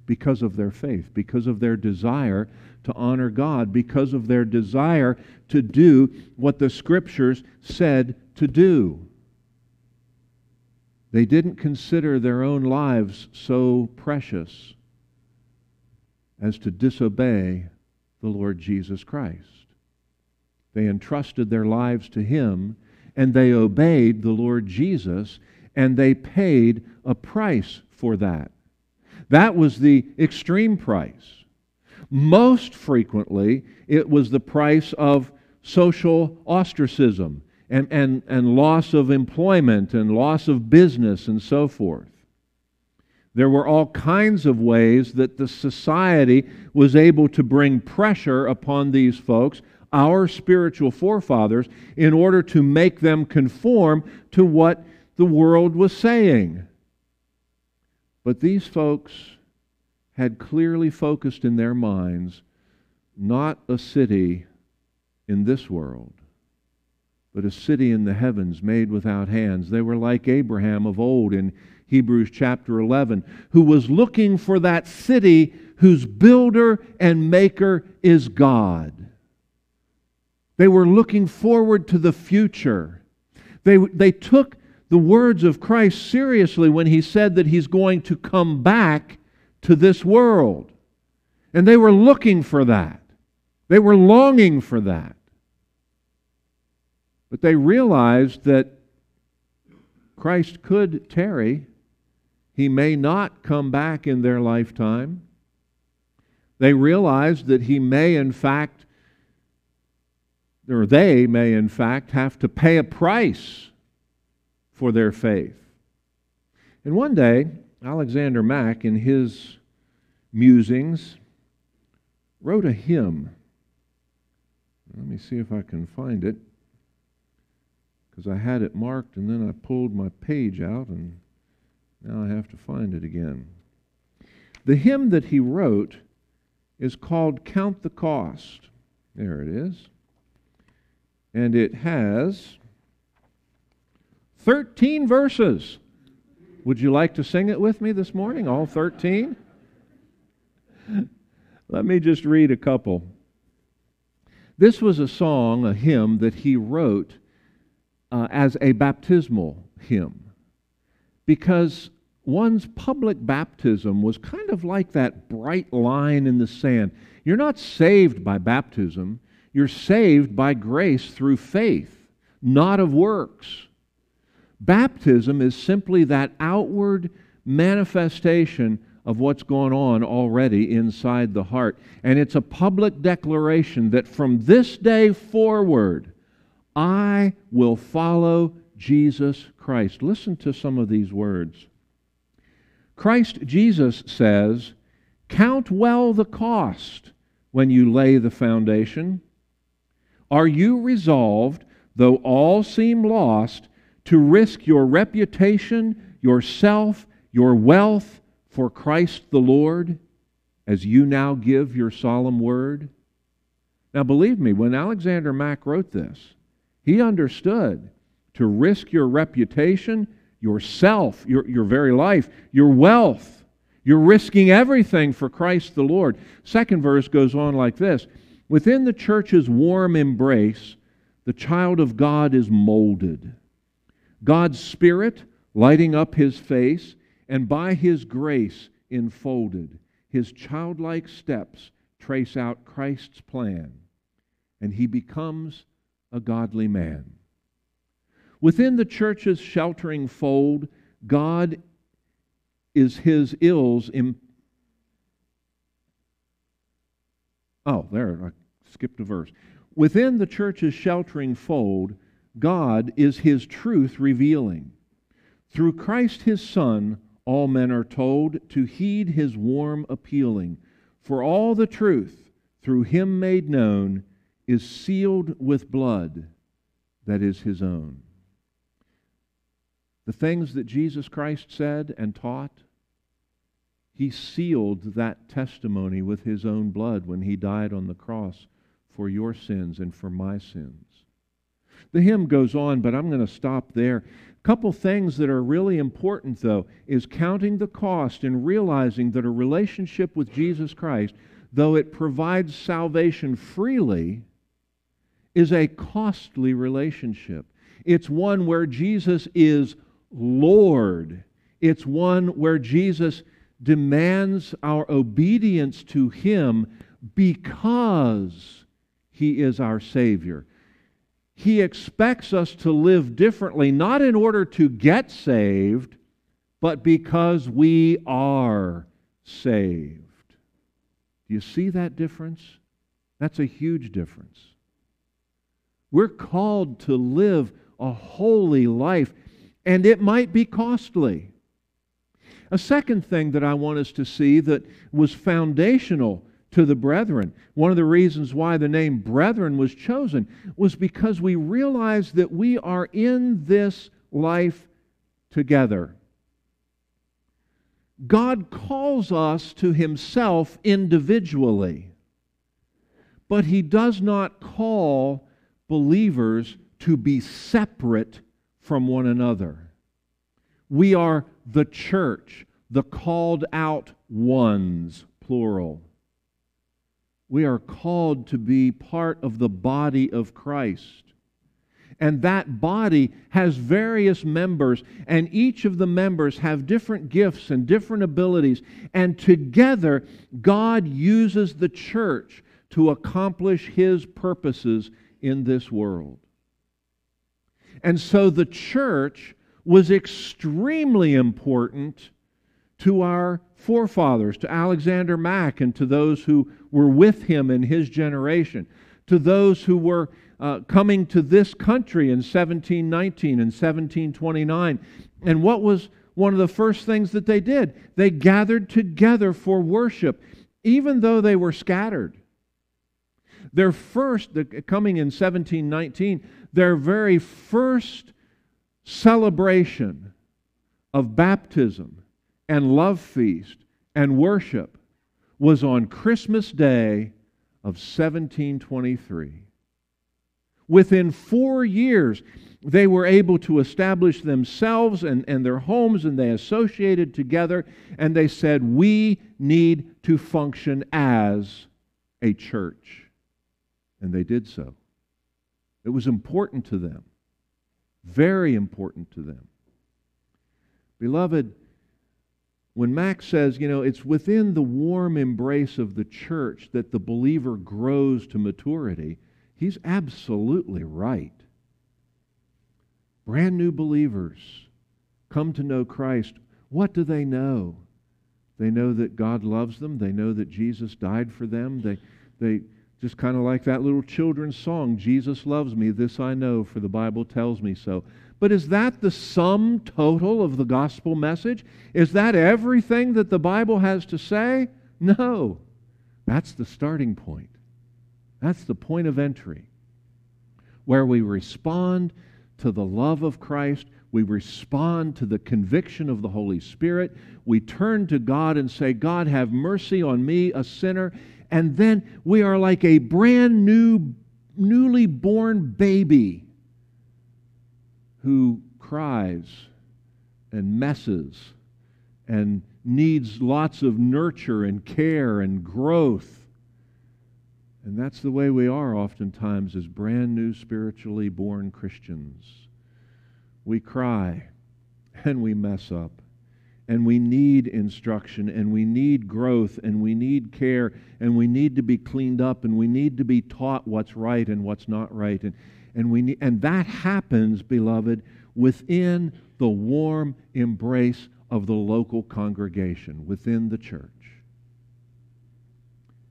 because 0.05 0.41
of 0.41 0.55
their 0.55 0.71
faith, 0.71 1.09
because 1.13 1.47
of 1.47 1.59
their 1.59 1.77
desire 1.77 2.49
to 2.83 2.93
honor 2.93 3.29
God, 3.29 3.71
because 3.71 4.13
of 4.13 4.27
their 4.27 4.45
desire 4.45 5.17
to 5.49 5.61
do 5.61 6.13
what 6.35 6.59
the 6.59 6.69
Scriptures 6.69 7.43
said 7.61 8.15
to 8.35 8.47
do. 8.47 9.07
They 11.11 11.25
didn't 11.25 11.55
consider 11.55 12.19
their 12.19 12.43
own 12.43 12.63
lives 12.63 13.27
so 13.31 13.89
precious 13.95 14.73
as 16.41 16.57
to 16.59 16.71
disobey 16.71 17.67
the 18.21 18.29
Lord 18.29 18.57
Jesus 18.57 19.03
Christ. 19.03 19.67
They 20.73 20.87
entrusted 20.87 21.49
their 21.49 21.65
lives 21.65 22.09
to 22.09 22.23
Him 22.23 22.75
and 23.15 23.33
they 23.33 23.53
obeyed 23.53 24.23
the 24.23 24.31
Lord 24.31 24.65
Jesus 24.65 25.39
and 25.75 25.95
they 25.95 26.13
paid 26.13 26.83
a 27.05 27.13
price 27.13 27.81
for 27.91 28.17
that. 28.17 28.51
That 29.29 29.55
was 29.55 29.79
the 29.79 30.05
extreme 30.17 30.77
price. 30.77 31.43
Most 32.09 32.73
frequently, 32.73 33.63
it 33.87 34.09
was 34.09 34.29
the 34.29 34.39
price 34.39 34.93
of 34.93 35.31
social 35.63 36.37
ostracism 36.45 37.41
and, 37.69 37.87
and, 37.89 38.21
and 38.27 38.55
loss 38.55 38.93
of 38.93 39.09
employment 39.09 39.93
and 39.93 40.11
loss 40.15 40.47
of 40.47 40.69
business 40.69 41.27
and 41.27 41.41
so 41.41 41.67
forth. 41.67 42.09
There 43.35 43.49
were 43.49 43.65
all 43.65 43.87
kinds 43.87 44.45
of 44.45 44.59
ways 44.59 45.13
that 45.13 45.37
the 45.37 45.47
society 45.47 46.47
was 46.73 46.95
able 46.95 47.27
to 47.29 47.41
bring 47.41 47.79
pressure 47.79 48.45
upon 48.45 48.91
these 48.91 49.17
folks, 49.17 49.61
our 49.91 50.27
spiritual 50.27 50.91
forefathers, 50.91 51.67
in 51.97 52.13
order 52.13 52.43
to 52.43 52.61
make 52.61 52.99
them 52.99 53.25
conform 53.25 54.03
to 54.31 54.45
what 54.45 54.83
the 55.15 55.25
world 55.25 55.75
was 55.75 55.95
saying. 55.95 56.67
But 58.23 58.39
these 58.39 58.67
folks 58.67 59.11
had 60.13 60.39
clearly 60.39 60.89
focused 60.89 61.43
in 61.43 61.55
their 61.55 61.73
minds 61.73 62.41
not 63.17 63.59
a 63.67 63.77
city 63.77 64.45
in 65.27 65.43
this 65.43 65.69
world, 65.69 66.13
but 67.33 67.45
a 67.45 67.51
city 67.51 67.91
in 67.91 68.05
the 68.05 68.13
heavens 68.13 68.61
made 68.61 68.89
without 68.89 69.27
hands. 69.27 69.69
They 69.69 69.81
were 69.81 69.97
like 69.97 70.27
Abraham 70.27 70.85
of 70.85 70.99
old 70.99 71.33
in 71.33 71.53
Hebrews 71.87 72.31
chapter 72.31 72.79
11, 72.79 73.23
who 73.51 73.61
was 73.61 73.89
looking 73.89 74.37
for 74.37 74.59
that 74.59 74.87
city 74.87 75.53
whose 75.77 76.05
builder 76.05 76.83
and 76.99 77.29
maker 77.29 77.85
is 78.01 78.29
God. 78.29 78.93
They 80.57 80.67
were 80.67 80.87
looking 80.87 81.27
forward 81.27 81.87
to 81.89 81.97
the 81.97 82.13
future. 82.13 83.01
They, 83.63 83.77
they 83.77 84.11
took 84.11 84.55
the 84.93 84.99
words 84.99 85.43
of 85.43 85.59
Christ 85.59 86.11
seriously 86.11 86.69
when 86.69 86.85
he 86.85 87.01
said 87.01 87.33
that 87.33 87.47
he's 87.47 87.65
going 87.65 88.03
to 88.03 88.15
come 88.15 88.61
back 88.61 89.17
to 89.63 89.75
this 89.75 90.05
world. 90.05 90.71
And 91.51 91.67
they 91.67 91.77
were 91.77 91.91
looking 91.91 92.43
for 92.43 92.63
that. 92.65 93.01
They 93.69 93.79
were 93.79 93.95
longing 93.95 94.61
for 94.61 94.79
that. 94.81 95.15
But 97.31 97.41
they 97.41 97.55
realized 97.55 98.43
that 98.43 98.67
Christ 100.15 100.61
could 100.61 101.09
tarry. 101.09 101.65
He 102.53 102.69
may 102.69 102.95
not 102.95 103.41
come 103.41 103.71
back 103.71 104.05
in 104.05 104.21
their 104.21 104.39
lifetime. 104.39 105.23
They 106.59 106.73
realized 106.73 107.47
that 107.47 107.63
he 107.63 107.79
may, 107.79 108.15
in 108.15 108.31
fact, 108.31 108.85
or 110.69 110.85
they 110.85 111.25
may, 111.25 111.53
in 111.53 111.67
fact, 111.67 112.11
have 112.11 112.37
to 112.37 112.47
pay 112.47 112.77
a 112.77 112.83
price 112.83 113.71
for 114.73 114.91
their 114.91 115.11
faith. 115.11 115.55
And 116.83 116.95
one 116.95 117.15
day, 117.15 117.47
Alexander 117.83 118.43
Mack, 118.43 118.83
in 118.83 118.95
his 118.95 119.57
musings, 120.31 121.17
wrote 122.41 122.65
a 122.65 122.73
hymn. 122.73 123.35
Let 124.95 125.05
me 125.05 125.17
see 125.17 125.37
if 125.37 125.51
I 125.51 125.61
can 125.61 125.87
find 125.87 126.23
it, 126.23 126.35
because 128.09 128.27
I 128.27 128.37
had 128.37 128.61
it 128.61 128.75
marked 128.75 129.15
and 129.15 129.29
then 129.29 129.47
I 129.47 129.65
pulled 129.65 129.95
my 129.95 130.09
page 130.21 130.61
out 130.61 130.87
and 130.87 131.19
now 132.01 132.23
I 132.23 132.35
have 132.35 132.49
to 132.49 132.57
find 132.57 132.93
it 132.93 133.03
again. 133.03 133.47
The 134.65 134.75
hymn 134.75 135.09
that 135.09 135.25
he 135.25 135.39
wrote 135.39 135.97
is 136.79 136.95
called 136.95 137.45
Count 137.45 137.81
the 137.81 137.89
Cost. 137.89 138.69
There 139.15 139.41
it 139.41 139.47
is. 139.47 139.87
And 141.33 141.55
it 141.55 141.75
has 141.75 142.57
13 144.43 145.07
verses. 145.07 145.77
Would 146.65 146.79
you 146.79 146.91
like 146.91 147.15
to 147.15 147.23
sing 147.23 147.49
it 147.49 147.59
with 147.59 147.81
me 147.81 147.91
this 147.91 148.13
morning, 148.13 148.47
all 148.47 148.65
13? 148.65 149.35
Let 151.69 151.85
me 151.85 151.99
just 151.99 152.25
read 152.25 152.51
a 152.51 152.57
couple. 152.57 153.03
This 154.57 154.81
was 154.81 154.99
a 154.99 155.07
song, 155.07 155.65
a 155.65 155.73
hymn 155.73 156.19
that 156.19 156.35
he 156.35 156.55
wrote 156.55 157.17
uh, 158.11 158.27
as 158.31 158.55
a 158.61 158.73
baptismal 158.73 159.63
hymn 159.79 160.31
because 161.25 161.89
one's 162.25 162.65
public 162.75 163.17
baptism 163.19 164.01
was 164.01 164.17
kind 164.17 164.49
of 164.49 164.63
like 164.63 164.91
that 164.91 165.29
bright 165.29 165.71
line 165.73 166.27
in 166.27 166.37
the 166.37 166.47
sand. 166.47 166.91
You're 167.23 167.37
not 167.37 167.57
saved 167.57 168.23
by 168.23 168.37
baptism, 168.37 169.19
you're 169.53 169.67
saved 169.67 170.35
by 170.35 170.53
grace 170.53 171.11
through 171.11 171.37
faith, 171.37 172.07
not 172.41 172.79
of 172.79 172.93
works. 172.93 173.67
Baptism 174.65 175.41
is 175.41 175.55
simply 175.55 176.05
that 176.05 176.31
outward 176.39 177.09
manifestation 177.45 178.79
of 179.05 179.19
what's 179.19 179.43
going 179.43 179.73
on 179.73 180.03
already 180.03 180.71
inside 180.73 181.33
the 181.33 181.43
heart. 181.43 181.77
And 182.03 182.17
it's 182.17 182.35
a 182.35 182.41
public 182.41 183.01
declaration 183.01 183.89
that 183.89 184.07
from 184.07 184.45
this 184.45 184.77
day 184.77 185.11
forward, 185.11 186.13
I 186.75 187.33
will 187.51 187.75
follow 187.75 188.53
Jesus 188.77 189.47
Christ. 189.57 190.01
Listen 190.01 190.37
to 190.37 190.53
some 190.53 190.77
of 190.77 190.87
these 190.87 191.11
words. 191.11 191.67
Christ 192.95 193.39
Jesus 193.45 194.01
says, 194.05 194.73
Count 195.27 195.71
well 195.71 196.13
the 196.13 196.25
cost 196.25 197.11
when 197.51 197.69
you 197.69 197.91
lay 197.91 198.17
the 198.17 198.31
foundation. 198.31 199.19
Are 200.31 200.47
you 200.47 200.79
resolved, 200.79 201.65
though 201.95 202.15
all 202.17 202.63
seem 202.63 203.03
lost, 203.03 203.67
to 204.05 204.17
risk 204.17 204.67
your 204.67 204.85
reputation, 204.85 206.15
yourself, 206.21 207.07
your 207.31 207.55
wealth 207.55 208.21
for 208.49 208.69
Christ 208.69 209.23
the 209.31 209.39
Lord 209.39 209.97
as 210.67 210.85
you 210.85 211.05
now 211.05 211.35
give 211.35 211.75
your 211.75 211.91
solemn 211.91 212.39
word? 212.39 212.89
Now, 213.93 214.03
believe 214.03 214.39
me, 214.39 214.53
when 214.53 214.73
Alexander 214.73 215.33
Mack 215.33 215.65
wrote 215.65 215.91
this, 215.91 216.33
he 216.81 217.01
understood 217.01 217.89
to 218.33 218.47
risk 218.47 218.91
your 218.91 219.07
reputation, 219.07 220.07
yourself, 220.41 221.23
your, 221.27 221.47
your 221.47 221.63
very 221.63 221.91
life, 221.91 222.29
your 222.51 222.69
wealth. 222.69 223.43
You're 223.83 223.99
risking 223.99 224.49
everything 224.49 225.13
for 225.13 225.29
Christ 225.29 225.75
the 225.75 225.83
Lord. 225.83 226.17
Second 226.43 226.81
verse 226.81 227.07
goes 227.07 227.35
on 227.35 227.55
like 227.55 227.77
this 227.77 228.07
Within 228.49 228.83
the 228.83 228.93
church's 228.93 229.49
warm 229.49 229.95
embrace, 229.95 230.75
the 231.25 231.33
child 231.33 231.79
of 231.79 231.95
God 231.95 232.33
is 232.33 232.49
molded 232.49 233.33
God's 234.23 234.59
Spirit 234.59 235.23
lighting 235.53 235.95
up 235.95 236.15
his 236.15 236.37
face 236.37 236.95
and 237.27 237.47
by 237.47 237.73
his 237.73 238.05
grace 238.05 238.69
enfolded, 238.89 239.79
his 240.07 240.31
childlike 240.31 241.07
steps 241.07 241.71
trace 241.99 242.37
out 242.37 242.65
Christ's 242.65 243.21
plan, 243.21 243.73
and 244.61 244.73
he 244.73 244.87
becomes 244.87 245.65
a 246.11 246.19
godly 246.19 246.67
man. 246.67 247.13
Within 248.41 248.75
the 248.75 248.85
church's 248.85 249.39
sheltering 249.39 250.07
fold, 250.07 250.67
God 251.07 251.61
is 252.75 252.97
his 252.97 253.35
ills. 253.39 253.89
Im- 253.93 254.19
oh, 257.65 257.87
there, 257.91 258.19
I 258.25 258.69
skipped 258.69 258.99
a 258.99 259.03
verse. 259.03 259.31
Within 259.75 260.17
the 260.17 260.25
church's 260.25 260.73
sheltering 260.73 261.35
fold, 261.35 261.95
God 262.39 262.91
is 262.95 263.19
his 263.19 263.45
truth 263.45 263.99
revealing. 263.99 264.71
Through 265.49 265.73
Christ 265.73 266.23
his 266.23 266.41
Son, 266.41 266.99
all 267.25 267.47
men 267.47 267.71
are 267.71 267.83
told 267.83 268.49
to 268.49 268.63
heed 268.63 269.09
his 269.09 269.37
warm 269.37 269.85
appealing. 269.87 270.57
For 271.01 271.23
all 271.23 271.53
the 271.53 271.67
truth, 271.67 272.31
through 272.61 272.83
him 272.83 273.19
made 273.19 273.49
known, 273.49 274.03
is 274.47 274.67
sealed 274.67 275.35
with 275.39 275.71
blood 275.71 276.27
that 277.05 277.21
is 277.21 277.41
his 277.41 277.61
own. 277.61 278.01
The 280.05 280.13
things 280.13 280.53
that 280.53 280.65
Jesus 280.65 281.07
Christ 281.07 281.51
said 281.51 281.93
and 281.97 282.15
taught, 282.15 282.63
he 283.93 284.09
sealed 284.09 284.95
that 284.95 285.29
testimony 285.29 286.01
with 286.01 286.23
his 286.23 286.45
own 286.45 286.71
blood 286.71 287.05
when 287.05 287.21
he 287.21 287.35
died 287.35 287.71
on 287.71 287.87
the 287.87 287.93
cross 287.93 288.47
for 288.89 289.07
your 289.07 289.33
sins 289.33 289.79
and 289.79 289.95
for 289.95 290.09
my 290.09 290.37
sins. 290.37 290.92
The 291.91 292.01
hymn 292.01 292.27
goes 292.27 292.55
on, 292.55 292.81
but 292.81 292.95
I'm 292.95 293.09
going 293.09 293.25
to 293.25 293.31
stop 293.31 293.73
there. 293.73 293.97
A 293.97 294.43
couple 294.43 294.71
things 294.71 295.17
that 295.17 295.29
are 295.29 295.43
really 295.43 295.77
important, 295.77 296.41
though, 296.41 296.65
is 296.87 297.05
counting 297.05 297.57
the 297.57 297.67
cost 297.67 298.23
and 298.23 298.45
realizing 298.45 299.11
that 299.11 299.25
a 299.25 299.29
relationship 299.29 300.15
with 300.15 300.33
Jesus 300.33 300.73
Christ, 300.73 301.15
though 301.51 301.75
it 301.75 301.91
provides 301.91 302.55
salvation 302.55 303.35
freely, 303.35 304.21
is 305.35 305.51
a 305.51 305.67
costly 305.67 306.53
relationship. 306.53 307.45
It's 307.85 308.09
one 308.09 308.45
where 308.45 308.65
Jesus 308.65 309.27
is 309.33 309.75
Lord. 310.11 311.23
It's 311.59 311.85
one 311.85 312.27
where 312.27 312.59
Jesus 312.59 313.23
demands 313.61 314.53
our 314.61 314.89
obedience 314.91 315.83
to 315.85 316.09
Him 316.09 316.67
because 317.15 318.65
He 319.09 319.41
is 319.41 319.59
our 319.59 319.79
Savior. 319.79 320.45
He 321.35 321.61
expects 321.61 322.31
us 322.33 322.53
to 322.55 322.71
live 322.71 323.15
differently, 323.15 323.71
not 323.71 324.01
in 324.01 324.15
order 324.15 324.45
to 324.45 324.69
get 324.69 325.09
saved, 325.09 325.95
but 326.61 326.83
because 326.83 327.49
we 327.49 327.97
are 328.05 328.87
saved. 329.23 329.99
Do 331.27 331.33
you 331.33 331.41
see 331.41 331.69
that 331.69 331.95
difference? 331.95 332.41
That's 333.19 333.39
a 333.39 333.45
huge 333.45 333.91
difference. 333.91 334.39
We're 335.91 336.09
called 336.09 336.79
to 336.81 336.95
live 336.95 337.51
a 337.79 337.91
holy 337.91 338.67
life, 338.67 339.13
and 339.65 339.85
it 339.85 340.01
might 340.01 340.33
be 340.33 340.45
costly. 340.45 341.31
A 342.51 342.57
second 342.57 343.05
thing 343.05 343.31
that 343.31 343.43
I 343.43 343.53
want 343.55 343.79
us 343.79 343.91
to 343.93 344.05
see 344.05 344.39
that 344.41 344.63
was 344.91 345.13
foundational 345.13 346.25
to 346.53 346.65
the 346.65 346.75
brethren. 346.75 347.33
One 347.55 347.71
of 347.71 347.77
the 347.77 347.85
reasons 347.85 348.33
why 348.33 348.57
the 348.57 348.67
name 348.67 348.99
brethren 348.99 349.57
was 349.57 349.73
chosen 349.75 350.27
was 350.55 350.75
because 350.75 351.19
we 351.19 351.35
realize 351.35 352.11
that 352.13 352.31
we 352.31 352.57
are 352.59 352.89
in 352.91 353.45
this 353.45 353.89
life 354.11 354.67
together. 355.31 355.95
God 358.05 358.49
calls 358.49 359.11
us 359.11 359.53
to 359.53 359.73
himself 359.73 360.57
individually, 360.63 361.91
but 363.29 363.45
he 363.45 363.61
does 363.61 364.01
not 364.01 364.39
call 364.39 365.27
believers 365.67 366.57
to 366.79 366.97
be 366.97 367.19
separate 367.19 368.19
from 368.61 368.87
one 368.87 369.07
another. 369.07 369.71
We 370.69 370.93
are 370.93 371.25
the 371.45 371.65
church, 371.65 372.45
the 372.69 372.83
called 372.83 373.45
out 373.53 373.91
ones, 374.09 375.05
plural. 375.19 375.81
We 377.33 377.45
are 377.45 377.57
called 377.57 378.27
to 378.27 378.37
be 378.37 378.71
part 378.71 379.17
of 379.23 379.39
the 379.39 379.49
body 379.49 380.13
of 380.13 380.35
Christ. 380.35 381.01
And 381.99 382.21
that 382.21 382.61
body 382.61 383.11
has 383.29 383.55
various 383.55 384.23
members, 384.23 384.83
and 385.07 385.27
each 385.31 385.65
of 385.65 385.79
the 385.79 385.87
members 385.87 386.37
have 386.37 386.67
different 386.67 387.09
gifts 387.09 387.49
and 387.49 387.65
different 387.65 388.03
abilities. 388.03 388.61
And 388.93 389.17
together, 389.17 390.05
God 390.43 390.87
uses 390.87 391.55
the 391.55 391.69
church 391.69 392.43
to 392.69 392.91
accomplish 392.91 393.65
his 393.69 394.05
purposes 394.05 394.91
in 395.23 395.43
this 395.43 395.71
world. 395.71 396.19
And 397.81 397.99
so 397.99 398.29
the 398.29 398.45
church 398.45 399.33
was 399.65 399.89
extremely 399.89 401.15
important 401.15 402.11
to 402.77 403.01
our 403.01 403.41
forefathers, 403.55 404.37
to 404.37 404.51
Alexander 404.51 405.17
Mack, 405.17 405.61
and 405.61 405.73
to 405.77 405.87
those 405.87 406.23
who 406.23 406.51
were 406.73 406.89
with 406.89 407.23
him 407.23 407.51
in 407.51 407.61
his 407.63 407.87
generation, 407.87 408.67
to 409.05 409.19
those 409.19 409.63
who 409.63 409.77
were 409.77 410.09
uh, 410.39 410.59
coming 410.61 411.05
to 411.05 411.21
this 411.21 411.53
country 411.53 412.07
in 412.07 412.17
1719 412.17 413.39
and 413.39 413.51
1729. 413.51 414.79
And 415.21 415.43
what 415.43 415.61
was 415.61 415.89
one 416.15 416.33
of 416.33 416.39
the 416.39 416.47
first 416.47 416.85
things 416.85 417.11
that 417.11 417.27
they 417.27 417.39
did? 417.39 417.75
They 417.95 418.09
gathered 418.09 418.69
together 418.69 419.33
for 419.33 419.61
worship, 419.61 420.21
even 420.63 420.99
though 420.99 421.21
they 421.21 421.35
were 421.35 421.51
scattered. 421.51 422.17
Their 423.53 423.71
first, 423.71 424.31
coming 424.65 424.97
in 424.97 425.07
1719, 425.07 426.27
their 426.53 426.75
very 426.75 427.19
first 427.19 428.13
celebration 428.83 430.13
of 430.91 431.15
baptism 431.15 432.03
and 432.49 432.75
love 432.75 432.99
feast 432.99 433.57
and 433.95 434.17
worship 434.17 434.77
was 435.43 435.61
on 435.61 435.87
Christmas 435.87 436.53
Day 436.53 437.11
of 437.65 437.75
1723. 437.75 439.43
Within 440.69 441.11
four 441.11 441.65
years, 441.65 442.23
they 442.61 442.87
were 442.87 443.05
able 443.05 443.37
to 443.39 443.59
establish 443.59 444.21
themselves 444.21 445.03
and, 445.03 445.25
and 445.27 445.45
their 445.45 445.59
homes, 445.59 446.05
and 446.05 446.17
they 446.17 446.29
associated 446.29 447.13
together, 447.13 447.65
and 447.97 448.15
they 448.15 448.29
said, 448.29 448.63
We 448.63 449.19
need 449.37 450.01
to 450.03 450.17
function 450.17 450.85
as 450.93 451.67
a 452.21 452.31
church. 452.33 453.11
And 453.99 454.13
they 454.13 454.23
did 454.23 454.47
so. 454.47 454.75
It 455.83 455.89
was 455.89 456.07
important 456.07 456.67
to 456.67 456.77
them, 456.77 457.03
very 458.05 458.55
important 458.55 459.11
to 459.11 459.21
them. 459.21 459.49
Beloved, 461.01 461.53
when 462.73 462.93
Max 462.93 463.27
says, 463.27 463.59
you 463.59 463.67
know, 463.67 463.83
it's 463.83 464.03
within 464.03 464.53
the 464.53 464.61
warm 464.61 465.17
embrace 465.17 465.77
of 465.77 465.95
the 465.95 466.05
church 466.05 466.69
that 466.71 466.91
the 466.91 466.99
believer 466.99 467.55
grows 467.55 468.25
to 468.27 468.39
maturity, 468.39 469.17
he's 469.55 469.77
absolutely 469.85 470.83
right. 470.83 471.33
Brand 473.25 473.57
new 473.57 473.71
believers 473.71 474.39
come 475.29 475.53
to 475.53 475.63
know 475.63 475.85
Christ. 475.85 476.33
What 476.69 476.93
do 476.93 477.03
they 477.03 477.25
know? 477.25 477.77
They 478.57 478.71
know 478.71 478.93
that 478.93 479.15
God 479.15 479.43
loves 479.43 479.79
them. 479.79 479.97
They 479.97 480.11
know 480.11 480.33
that 480.33 480.49
Jesus 480.49 480.95
died 480.95 481.31
for 481.31 481.45
them. 481.45 481.81
They, 481.81 481.97
they 482.39 482.63
just 483.01 483.17
kind 483.17 483.35
of 483.35 483.43
like 483.43 483.65
that 483.65 483.81
little 483.81 484.01
children's 484.01 484.55
song, 484.55 484.97
Jesus 484.97 485.45
loves 485.45 485.75
me, 485.75 485.91
this 485.91 486.21
I 486.21 486.33
know, 486.33 486.63
for 486.63 486.79
the 486.79 486.87
Bible 486.87 487.25
tells 487.25 487.61
me 487.61 487.75
so. 487.75 488.03
But 488.39 488.51
is 488.51 488.69
that 488.69 489.01
the 489.01 489.11
sum 489.11 489.79
total 489.79 490.41
of 490.41 490.57
the 490.57 490.65
gospel 490.65 491.15
message? 491.15 491.65
Is 491.93 492.13
that 492.13 492.35
everything 492.35 493.13
that 493.13 493.29
the 493.29 493.39
Bible 493.39 493.79
has 493.79 494.05
to 494.07 494.17
say? 494.17 494.67
No. 494.99 495.59
That's 496.25 496.53
the 496.53 496.65
starting 496.65 497.15
point. 497.15 497.49
That's 498.41 498.63
the 498.65 498.75
point 498.75 499.07
of 499.07 499.19
entry 499.19 499.65
where 500.85 501.05
we 501.05 501.21
respond 501.21 502.13
to 502.57 502.71
the 502.71 502.83
love 502.83 503.23
of 503.23 503.39
Christ, 503.39 503.87
we 504.11 504.23
respond 504.23 505.15
to 505.17 505.25
the 505.25 505.39
conviction 505.39 506.09
of 506.09 506.21
the 506.21 506.29
Holy 506.29 506.59
Spirit, 506.59 507.15
we 507.45 507.59
turn 507.59 508.07
to 508.07 508.19
God 508.19 508.57
and 508.57 508.69
say, 508.69 508.93
God, 508.93 509.27
have 509.27 509.51
mercy 509.51 510.03
on 510.03 510.25
me, 510.25 510.51
a 510.53 510.63
sinner, 510.63 511.13
and 511.51 511.75
then 511.75 512.21
we 512.23 512.41
are 512.41 512.57
like 512.57 512.83
a 512.83 512.97
brand 512.99 513.65
new, 513.65 514.13
newly 514.55 515.05
born 515.05 515.71
baby 515.71 516.43
who 518.23 518.61
cries 518.79 519.47
and 520.51 520.79
messes 520.79 521.53
and 522.27 522.61
needs 522.85 523.41
lots 523.41 523.81
of 523.81 523.99
nurture 523.99 524.63
and 524.63 524.85
care 524.85 525.41
and 525.41 525.63
growth. 525.63 526.45
And 527.83 527.99
that's 527.99 528.21
the 528.21 528.31
way 528.31 528.49
we 528.49 528.67
are 528.67 528.95
oftentimes 528.95 529.75
as 529.75 529.87
brand 529.87 530.33
new 530.33 530.53
spiritually 530.53 531.27
born 531.27 531.69
Christians. 531.69 532.45
We 533.65 533.81
cry 533.81 534.47
and 535.25 535.41
we 535.41 535.53
mess 535.53 535.91
up 535.91 536.11
and 536.87 537.05
we 537.05 537.19
need 537.19 537.67
instruction 537.67 538.47
and 538.49 538.71
we 538.71 538.85
need 538.85 539.27
growth 539.27 539.79
and 539.83 540.01
we 540.01 540.15
need 540.15 540.51
care 540.51 540.93
and 541.19 541.35
we 541.35 541.47
need 541.47 541.75
to 541.75 541.81
be 541.81 541.97
cleaned 541.97 542.41
up 542.41 542.63
and 542.63 542.77
we 542.77 542.87
need 542.87 543.17
to 543.17 543.25
be 543.25 543.41
taught 543.41 543.87
what's 543.87 544.15
right 544.15 544.47
and 544.47 544.63
what's 544.63 544.87
not 544.87 545.13
right 545.13 545.41
and, 545.43 545.53
and 545.95 546.09
we 546.09 546.21
need, 546.21 546.37
and 546.41 546.61
that 546.61 546.85
happens 546.85 547.61
beloved 547.61 548.23
within 548.55 549.31
the 549.57 549.67
warm 549.67 550.35
embrace 550.53 551.27
of 551.49 551.67
the 551.67 551.73
local 551.73 552.23
congregation 552.23 553.25
within 553.25 553.69
the 553.69 553.77
church 553.77 554.09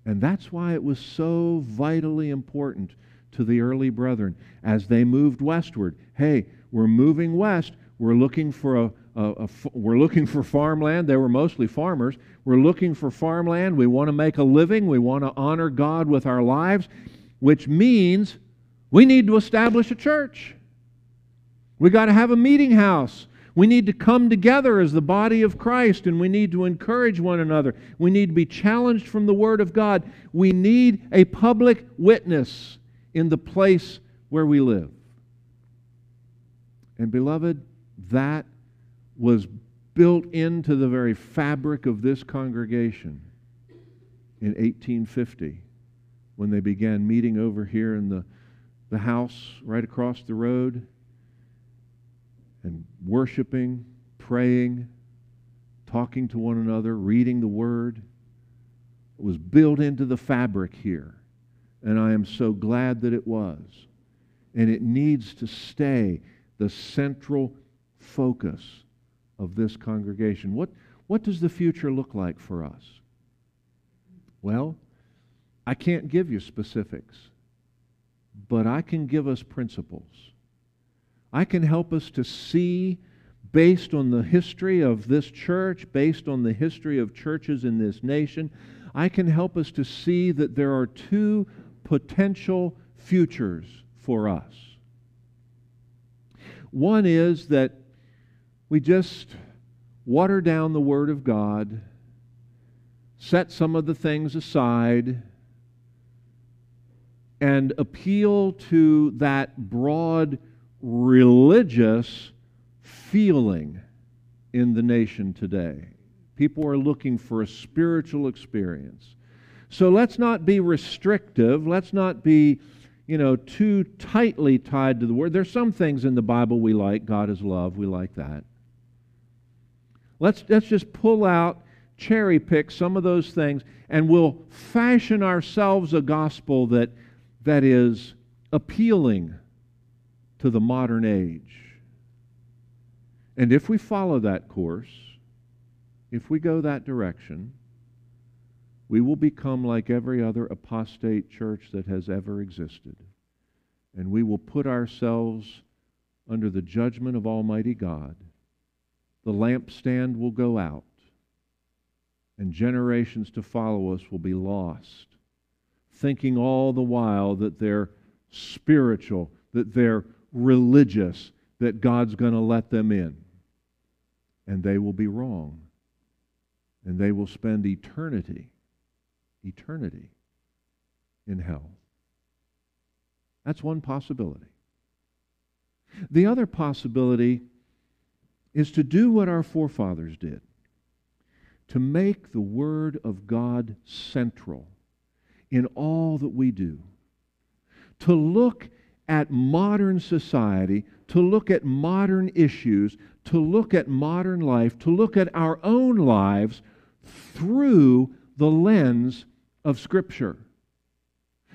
and 0.05 0.21
that's 0.21 0.51
why 0.51 0.75
it 0.75 0.83
was 0.83 0.99
so 0.99 1.63
vitally 1.65 2.31
important 2.31 2.93
to 3.31 3.45
the 3.45 3.61
early 3.61 3.91
brethren 3.91 4.37
as 4.65 4.89
they 4.89 5.05
moved 5.05 5.41
westward 5.41 5.97
hey 6.15 6.45
we're 6.71 6.87
moving 6.87 7.37
west 7.37 7.75
we're 8.03 8.15
looking 8.15 8.51
for 8.51 8.77
a, 8.77 8.93
a, 9.15 9.31
a, 9.45 9.49
we're 9.73 9.97
looking 9.97 10.27
for 10.27 10.43
farmland. 10.43 11.07
They 11.07 11.15
were 11.15 11.29
mostly 11.29 11.69
farmers. 11.69 12.17
We're 12.45 12.57
looking 12.57 12.95
for 12.95 13.13
farmland. 13.13 13.77
We 13.77 13.87
want 13.87 14.09
to 14.09 14.13
make 14.13 14.39
a 14.39 14.43
living. 14.43 14.89
We 14.89 14.99
want 14.99 15.23
to 15.23 15.33
honor 15.37 15.71
God 15.71 16.09
with 16.09 16.27
our 16.27 16.43
lives, 16.43 16.89
which 17.39 17.69
means 17.69 18.39
we 18.93 19.07
need 19.07 19.27
to 19.27 19.37
establish 19.37 19.91
a 19.91 19.97
church. 19.97 20.55
We 21.81 21.91
got 21.91 22.07
to 22.07 22.13
have 22.13 22.31
a 22.31 22.37
meeting 22.37 22.71
house. 22.71 23.27
We 23.55 23.67
need 23.67 23.87
to 23.87 23.93
come 23.93 24.31
together 24.31 24.79
as 24.79 24.93
the 24.93 25.03
body 25.03 25.43
of 25.43 25.59
Christ 25.59 26.07
and 26.07 26.21
we 26.21 26.29
need 26.29 26.53
to 26.53 26.67
encourage 26.67 27.19
one 27.19 27.41
another. 27.41 27.75
We 27.99 28.11
need 28.11 28.27
to 28.27 28.35
be 28.35 28.47
challenged 28.47 29.09
from 29.09 29.27
the 29.27 29.35
Word 29.35 29.61
of 29.61 29.73
God. 29.73 30.05
We 30.33 30.53
need 30.53 31.09
a 31.11 31.25
public 31.25 31.87
witness 31.99 32.79
in 33.15 33.31
the 33.31 33.39
place 33.39 33.99
where 34.29 34.47
we 34.47 34.61
live. 34.61 34.91
And, 36.99 37.11
beloved, 37.11 37.61
that 38.11 38.47
was 39.17 39.47
built 39.95 40.27
into 40.33 40.77
the 40.77 40.89
very 40.89 41.15
fabric 41.15 41.87
of 41.87 42.01
this 42.01 42.23
congregation 42.23 43.21
in 44.41 44.49
1850 44.49 45.61
when 46.37 46.51
they 46.51 46.61
began 46.61 47.07
meeting 47.07 47.39
over 47.39 47.65
here 47.65 47.97
in 47.97 48.09
the, 48.09 48.25
the 48.93 48.99
house 48.99 49.55
right 49.65 49.83
across 49.83 50.23
the 50.23 50.35
road 50.35 50.87
and 52.63 52.85
worshiping, 53.07 53.87
praying, 54.19 54.87
talking 55.87 56.29
to 56.29 56.39
one 56.39 56.59
another, 56.59 56.95
reading 56.95 57.41
the 57.41 57.49
Word. 57.49 58.03
It 59.19 59.25
was 59.25 59.39
built 59.39 59.81
into 59.81 60.05
the 60.05 60.19
fabric 60.19 60.75
here. 60.75 61.15
And 61.83 61.99
I 61.99 62.13
am 62.13 62.27
so 62.27 62.53
glad 62.53 63.01
that 63.01 63.15
it 63.15 63.27
was. 63.27 63.63
And 64.55 64.69
it 64.69 64.83
needs 64.83 65.33
to 65.37 65.47
stay 65.47 66.21
the 66.59 66.69
central 66.69 67.55
focus 67.99 68.63
of 69.39 69.55
this 69.55 69.75
congregation. 69.75 70.55
What, 70.55 70.69
what 71.07 71.23
does 71.23 71.41
the 71.41 71.49
future 71.49 71.91
look 71.91 72.15
like 72.15 72.39
for 72.39 72.63
us? 72.63 73.01
Well, 74.43 74.77
I 75.67 75.73
can't 75.73 76.09
give 76.09 76.31
you 76.31 76.41
specifics, 76.41 77.17
but 78.49 78.67
I 78.67 78.83
can 78.83 79.07
give 79.07 79.29
us 79.29 79.43
principles. 79.43 80.33
I 81.33 81.45
can 81.45 81.63
help 81.63 81.93
us 81.93 82.11
to 82.11 82.25
see, 82.25 82.99
based 83.53 83.95
on 83.95 84.11
the 84.11 84.23
history 84.23 84.81
of 84.81 85.09
this 85.09 85.31
church, 85.31 85.87
based 85.93 86.29
on 86.29 86.43
the 86.43 86.53
history 86.53 86.99
of 86.99 87.15
churches 87.15 87.65
in 87.65 87.79
this 87.79 88.03
nation, 88.03 88.51
I 88.95 89.09
can 89.09 89.27
help 89.27 89.57
us 89.57 89.71
to 89.73 89.85
see 89.85 90.33
that 90.33 90.55
there 90.55 90.75
are 90.75 90.87
two 90.87 91.47
potential 91.85 92.77
futures 92.97 93.67
for 93.97 94.29
us. 94.29 94.55
One 96.71 97.07
is 97.07 97.49
that 97.49 97.73
we 98.69 98.81
just 98.81 99.29
water 100.05 100.41
down 100.41 100.73
the 100.73 100.81
Word 100.81 101.11
of 101.11 101.25
God, 101.25 101.83
set 103.19 103.53
some 103.53 103.77
of 103.77 103.87
the 103.87 103.95
things 103.95 104.35
aside, 104.35 105.23
and 107.43 107.73
appeal 107.77 108.53
to 108.53 109.11
that 109.17 109.69
broad 109.69 110.39
religious 110.81 112.31
feeling 112.83 113.81
in 114.53 114.73
the 114.75 114.83
nation 114.83 115.35
today. 115.35 115.89
People 116.37 116.65
are 116.65 116.79
looking 116.79 117.19
for 117.19 117.43
a 117.43 117.47
spiritual 117.47 118.29
experience. 118.29 119.17
So 119.71 119.89
let's 119.89 120.21
not 120.21 120.47
be 120.47 120.61
restrictive. 120.61 121.67
Let's 121.67 121.93
not 121.93 122.23
be, 122.23 122.61
you 123.09 123.19
know, 123.19 123.35
too 123.35 123.83
tightly 123.99 124.57
tied 124.57 125.01
to 125.01 125.07
the 125.07 125.15
word. 125.15 125.33
There's 125.33 125.51
some 125.51 125.73
things 125.73 126.05
in 126.05 126.15
the 126.15 126.23
Bible 126.23 126.61
we 126.61 126.73
like. 126.73 127.05
God 127.07 127.29
is 127.29 127.43
love. 127.43 127.77
We 127.77 127.87
like 127.87 128.15
that. 128.15 128.45
Let's, 130.21 130.45
let's 130.49 130.67
just 130.67 130.93
pull 130.93 131.25
out, 131.25 131.63
cherry 131.97 132.39
pick 132.39 132.71
some 132.71 132.97
of 132.97 133.03
those 133.03 133.31
things, 133.31 133.63
and 133.89 134.09
we'll 134.09 134.39
fashion 134.49 135.25
ourselves 135.25 135.93
a 135.93 136.01
gospel 136.01 136.69
that, 136.69 136.91
that 137.45 137.65
is 137.65 138.15
appealing 138.53 139.35
to 140.39 140.51
the 140.51 140.61
modern 140.61 141.05
age. 141.05 141.77
And 143.37 143.53
if 143.53 143.69
we 143.69 143.79
follow 143.79 144.19
that 144.21 144.49
course, 144.49 144.91
if 146.11 146.29
we 146.29 146.39
go 146.39 146.61
that 146.61 146.85
direction, 146.85 147.53
we 148.89 149.01
will 149.01 149.17
become 149.17 149.65
like 149.65 149.89
every 149.89 150.23
other 150.23 150.47
apostate 150.47 151.31
church 151.31 151.71
that 151.73 151.87
has 151.87 152.09
ever 152.09 152.43
existed. 152.43 152.97
And 153.97 154.11
we 154.11 154.23
will 154.23 154.39
put 154.39 154.67
ourselves 154.67 155.63
under 156.29 156.51
the 156.51 156.63
judgment 156.63 157.17
of 157.17 157.27
Almighty 157.27 157.75
God 157.75 158.17
the 159.25 159.33
lampstand 159.33 160.19
will 160.19 160.31
go 160.31 160.59
out, 160.59 160.85
and 162.39 162.53
generations 162.53 163.31
to 163.31 163.43
follow 163.43 163.93
us 163.93 164.11
will 164.11 164.19
be 164.19 164.35
lost, 164.35 165.07
thinking 165.95 166.37
all 166.37 166.73
the 166.73 166.83
while 166.83 167.35
that 167.37 167.59
they're 167.59 167.91
spiritual, 168.31 169.31
that 169.53 169.75
they're 169.75 170.05
religious, 170.33 171.33
that 171.61 171.81
God's 171.81 172.15
going 172.15 172.33
to 172.33 172.41
let 172.41 172.71
them 172.71 172.91
in. 172.91 173.17
And 174.47 174.63
they 174.63 174.79
will 174.79 174.93
be 174.93 175.07
wrong. 175.07 175.61
And 176.85 176.99
they 176.99 177.13
will 177.13 177.27
spend 177.27 177.65
eternity, 177.67 178.51
eternity 179.45 180.09
in 181.27 181.39
hell. 181.39 181.71
That's 183.45 183.63
one 183.63 183.81
possibility. 183.81 184.47
The 186.11 186.27
other 186.27 186.47
possibility 186.47 187.43
is 188.55 188.73
to 188.73 188.83
do 188.83 189.13
what 189.13 189.29
our 189.29 189.43
forefathers 189.43 190.17
did 190.17 190.41
to 191.69 191.79
make 191.79 192.33
the 192.33 192.41
Word 192.41 192.99
of 193.03 193.27
God 193.27 193.77
central 193.85 194.67
in 195.53 195.67
all 195.75 196.19
that 196.19 196.35
we 196.35 196.51
do, 196.51 196.79
to 198.01 198.15
look 198.15 198.69
at 199.07 199.31
modern 199.31 200.01
society, 200.01 200.85
to 201.09 201.21
look 201.21 201.51
at 201.51 201.65
modern 201.65 202.31
issues, 202.35 202.97
to 203.27 203.39
look 203.39 203.75
at 203.75 203.87
modern 203.87 204.41
life, 204.41 204.79
to 204.79 204.91
look 204.91 205.17
at 205.17 205.29
our 205.35 205.61
own 205.63 205.97
lives 205.97 206.63
through 207.05 208.13
the 208.37 208.51
lens 208.51 209.27
of 209.65 209.79
Scripture. 209.79 210.39